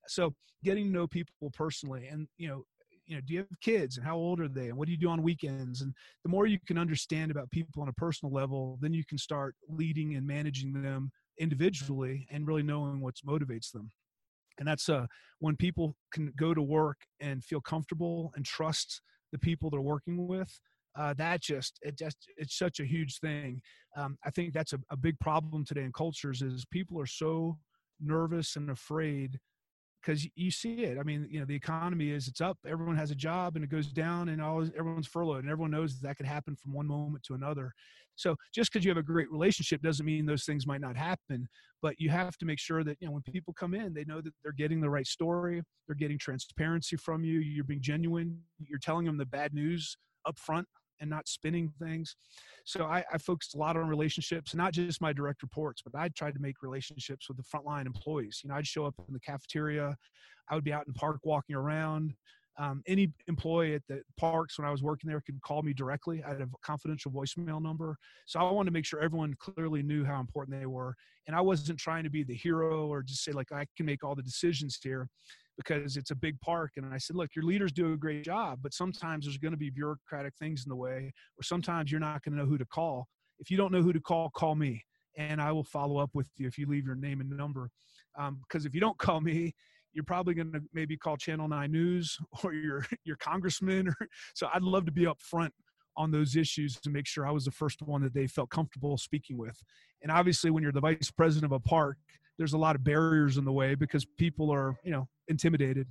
so 0.08 0.34
getting 0.62 0.86
to 0.86 0.90
know 0.90 1.06
people 1.06 1.50
personally 1.52 2.08
and 2.10 2.26
you 2.38 2.48
know 2.48 2.62
you 3.06 3.14
know 3.14 3.20
do 3.26 3.34
you 3.34 3.40
have 3.40 3.60
kids 3.60 3.96
and 3.96 4.06
how 4.06 4.16
old 4.16 4.40
are 4.40 4.48
they 4.48 4.68
and 4.68 4.76
what 4.76 4.86
do 4.86 4.92
you 4.92 4.98
do 4.98 5.08
on 5.08 5.22
weekends? 5.22 5.82
And 5.82 5.92
the 6.24 6.30
more 6.30 6.46
you 6.46 6.58
can 6.66 6.78
understand 6.78 7.30
about 7.30 7.50
people 7.50 7.82
on 7.82 7.88
a 7.88 7.92
personal 7.94 8.32
level 8.32 8.78
then 8.80 8.92
you 8.92 9.04
can 9.04 9.18
start 9.18 9.54
leading 9.68 10.16
and 10.16 10.26
managing 10.26 10.72
them 10.72 11.10
individually 11.38 12.26
and 12.30 12.46
really 12.46 12.62
knowing 12.62 13.00
what 13.00 13.14
motivates 13.26 13.70
them. 13.72 13.90
And 14.58 14.68
that's 14.68 14.88
uh, 14.88 15.06
when 15.40 15.56
people 15.56 15.96
can 16.12 16.32
go 16.36 16.54
to 16.54 16.62
work 16.62 16.98
and 17.20 17.42
feel 17.42 17.60
comfortable 17.60 18.32
and 18.36 18.44
trust 18.44 19.02
the 19.32 19.38
people 19.38 19.68
they're 19.68 19.80
working 19.80 20.28
with 20.28 20.60
uh, 20.96 21.14
that 21.14 21.40
just 21.40 21.78
it 21.82 21.98
just 21.98 22.16
it's 22.36 22.56
such 22.56 22.80
a 22.80 22.84
huge 22.84 23.18
thing. 23.18 23.60
Um, 23.96 24.16
i 24.24 24.30
think 24.30 24.52
that's 24.52 24.72
a, 24.72 24.78
a 24.90 24.96
big 24.96 25.18
problem 25.20 25.64
today 25.64 25.82
in 25.82 25.92
cultures 25.92 26.42
is 26.42 26.64
people 26.70 27.00
are 27.00 27.06
so 27.06 27.58
nervous 28.00 28.56
and 28.56 28.70
afraid 28.70 29.38
because 30.04 30.26
you 30.34 30.50
see 30.50 30.84
it. 30.84 30.98
I 30.98 31.02
mean, 31.02 31.26
you 31.30 31.40
know, 31.40 31.46
the 31.46 31.54
economy 31.54 32.10
is 32.10 32.28
it's 32.28 32.40
up, 32.40 32.58
everyone 32.66 32.96
has 32.96 33.10
a 33.10 33.14
job, 33.14 33.56
and 33.56 33.64
it 33.64 33.70
goes 33.70 33.86
down, 33.88 34.28
and 34.28 34.42
always 34.42 34.70
everyone's 34.76 35.06
furloughed, 35.06 35.44
and 35.44 35.50
everyone 35.50 35.70
knows 35.70 35.94
that, 35.94 36.08
that 36.08 36.16
could 36.16 36.26
happen 36.26 36.56
from 36.56 36.72
one 36.72 36.86
moment 36.86 37.24
to 37.24 37.34
another. 37.34 37.72
So 38.16 38.36
just 38.54 38.72
because 38.72 38.84
you 38.84 38.90
have 38.90 38.98
a 38.98 39.02
great 39.02 39.30
relationship 39.30 39.82
doesn't 39.82 40.06
mean 40.06 40.26
those 40.26 40.44
things 40.44 40.66
might 40.66 40.80
not 40.80 40.96
happen. 40.96 41.48
But 41.82 41.98
you 41.98 42.10
have 42.10 42.36
to 42.38 42.46
make 42.46 42.58
sure 42.58 42.84
that 42.84 42.96
you 43.00 43.08
know 43.08 43.12
when 43.12 43.22
people 43.22 43.54
come 43.54 43.74
in, 43.74 43.92
they 43.92 44.04
know 44.04 44.20
that 44.20 44.32
they're 44.42 44.52
getting 44.52 44.80
the 44.80 44.90
right 44.90 45.06
story, 45.06 45.62
they're 45.86 45.96
getting 45.96 46.18
transparency 46.18 46.96
from 46.96 47.24
you, 47.24 47.40
you're 47.40 47.64
being 47.64 47.82
genuine, 47.82 48.40
you're 48.58 48.78
telling 48.78 49.06
them 49.06 49.18
the 49.18 49.26
bad 49.26 49.54
news 49.54 49.96
up 50.26 50.38
front 50.38 50.66
and 51.00 51.10
not 51.10 51.28
spinning 51.28 51.72
things. 51.80 52.16
So 52.64 52.84
I, 52.84 53.04
I, 53.12 53.18
focused 53.18 53.54
a 53.54 53.58
lot 53.58 53.76
on 53.76 53.88
relationships, 53.88 54.54
not 54.54 54.72
just 54.72 55.00
my 55.00 55.12
direct 55.12 55.42
reports, 55.42 55.82
but 55.84 55.98
I 55.98 56.08
tried 56.08 56.34
to 56.34 56.40
make 56.40 56.62
relationships 56.62 57.28
with 57.28 57.36
the 57.36 57.42
frontline 57.42 57.86
employees. 57.86 58.40
You 58.42 58.50
know, 58.50 58.56
I'd 58.56 58.66
show 58.66 58.86
up 58.86 58.94
in 59.06 59.12
the 59.12 59.20
cafeteria, 59.20 59.96
I 60.48 60.54
would 60.54 60.64
be 60.64 60.72
out 60.72 60.86
in 60.86 60.92
the 60.92 60.98
park 60.98 61.20
walking 61.24 61.56
around. 61.56 62.14
Um, 62.56 62.82
any 62.86 63.12
employee 63.26 63.74
at 63.74 63.82
the 63.88 64.02
parks 64.16 64.58
when 64.58 64.68
I 64.68 64.70
was 64.70 64.80
working 64.80 65.10
there 65.10 65.20
could 65.20 65.40
call 65.42 65.62
me 65.62 65.72
directly. 65.72 66.22
I 66.22 66.30
had 66.30 66.40
a 66.40 66.48
confidential 66.62 67.10
voicemail 67.10 67.60
number. 67.60 67.96
So 68.26 68.38
I 68.38 68.48
wanted 68.50 68.70
to 68.70 68.72
make 68.72 68.84
sure 68.84 69.00
everyone 69.00 69.34
clearly 69.40 69.82
knew 69.82 70.04
how 70.04 70.20
important 70.20 70.56
they 70.56 70.66
were. 70.66 70.94
And 71.26 71.34
I 71.34 71.40
wasn't 71.40 71.80
trying 71.80 72.04
to 72.04 72.10
be 72.10 72.22
the 72.22 72.34
hero 72.34 72.86
or 72.86 73.02
just 73.02 73.24
say, 73.24 73.32
like, 73.32 73.50
I 73.50 73.66
can 73.76 73.86
make 73.86 74.04
all 74.04 74.14
the 74.14 74.22
decisions 74.22 74.78
here 74.80 75.08
because 75.56 75.96
it's 75.96 76.10
a 76.10 76.16
big 76.16 76.40
park. 76.40 76.72
And 76.76 76.92
I 76.92 76.98
said, 76.98 77.16
look, 77.16 77.30
your 77.34 77.44
leaders 77.44 77.72
do 77.72 77.92
a 77.92 77.96
great 77.96 78.24
job, 78.24 78.58
but 78.62 78.74
sometimes 78.74 79.24
there's 79.24 79.38
going 79.38 79.52
to 79.52 79.58
be 79.58 79.70
bureaucratic 79.70 80.34
things 80.36 80.64
in 80.64 80.70
the 80.70 80.76
way, 80.76 81.12
or 81.38 81.42
sometimes 81.42 81.90
you're 81.90 82.00
not 82.00 82.22
going 82.22 82.36
to 82.36 82.42
know 82.42 82.48
who 82.48 82.58
to 82.58 82.66
call. 82.66 83.06
If 83.38 83.50
you 83.50 83.56
don't 83.56 83.72
know 83.72 83.82
who 83.82 83.92
to 83.92 84.00
call, 84.00 84.30
call 84.30 84.54
me, 84.54 84.82
and 85.16 85.40
I 85.40 85.52
will 85.52 85.64
follow 85.64 85.98
up 85.98 86.10
with 86.14 86.28
you 86.36 86.46
if 86.46 86.58
you 86.58 86.66
leave 86.66 86.86
your 86.86 86.96
name 86.96 87.20
and 87.20 87.30
number. 87.30 87.70
Because 88.16 88.64
um, 88.64 88.66
if 88.66 88.74
you 88.74 88.80
don't 88.80 88.98
call 88.98 89.20
me, 89.20 89.54
you're 89.92 90.04
probably 90.04 90.34
going 90.34 90.52
to 90.52 90.60
maybe 90.72 90.96
call 90.96 91.16
Channel 91.16 91.48
9 91.48 91.70
News 91.70 92.18
or 92.44 92.52
your 92.52 92.86
your 93.04 93.16
congressman. 93.16 93.88
Or, 93.88 93.96
so 94.34 94.48
I'd 94.52 94.62
love 94.62 94.86
to 94.86 94.92
be 94.92 95.06
up 95.06 95.20
front 95.20 95.52
on 95.96 96.10
those 96.10 96.34
issues 96.34 96.80
to 96.80 96.90
make 96.90 97.06
sure 97.06 97.26
I 97.26 97.30
was 97.30 97.44
the 97.44 97.52
first 97.52 97.80
one 97.82 98.02
that 98.02 98.14
they 98.14 98.26
felt 98.26 98.50
comfortable 98.50 98.98
speaking 98.98 99.38
with. 99.38 99.56
And 100.02 100.10
obviously, 100.10 100.50
when 100.50 100.62
you're 100.62 100.72
the 100.72 100.80
vice 100.80 101.10
president 101.10 101.52
of 101.52 101.56
a 101.56 101.60
park, 101.60 101.98
there's 102.38 102.52
a 102.52 102.58
lot 102.58 102.76
of 102.76 102.84
barriers 102.84 103.36
in 103.36 103.44
the 103.44 103.52
way 103.52 103.74
because 103.74 104.04
people 104.04 104.52
are, 104.52 104.76
you 104.84 104.90
know, 104.90 105.08
intimidated. 105.28 105.86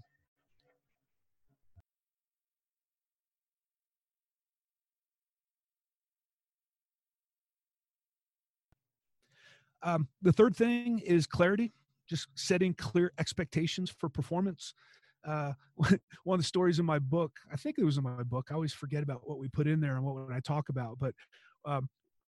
Um, 9.84 10.08
the 10.21 10.32
third 10.32 10.56
thing 10.56 10.99
is 10.99 11.27
clarity, 11.27 11.73
just 12.10 12.27
setting 12.36 12.73
clear 12.73 13.12
expectations 13.19 13.89
for 13.89 14.10
performance. 14.10 14.73
Uh, 15.25 15.53
one 16.23 16.36
of 16.36 16.39
the 16.39 16.43
stories 16.43 16.79
in 16.79 16.86
my 16.86 16.99
book, 16.99 17.32
I 17.51 17.58
think 17.58 17.77
it 17.77 17.84
was 17.84 17.97
in 17.97 18.03
my 18.03 18.23
book. 18.23 18.47
I 18.49 18.53
always 18.53 18.73
forget 18.73 19.03
about 19.03 19.27
what 19.27 19.39
we 19.39 19.47
put 19.49 19.67
in 19.67 19.82
there 19.82 19.95
and 19.95 20.06
what 20.06 20.32
I 20.32 20.39
talk 20.39 20.69
about. 20.69 20.99
But 20.99 21.13
um, 21.65 21.89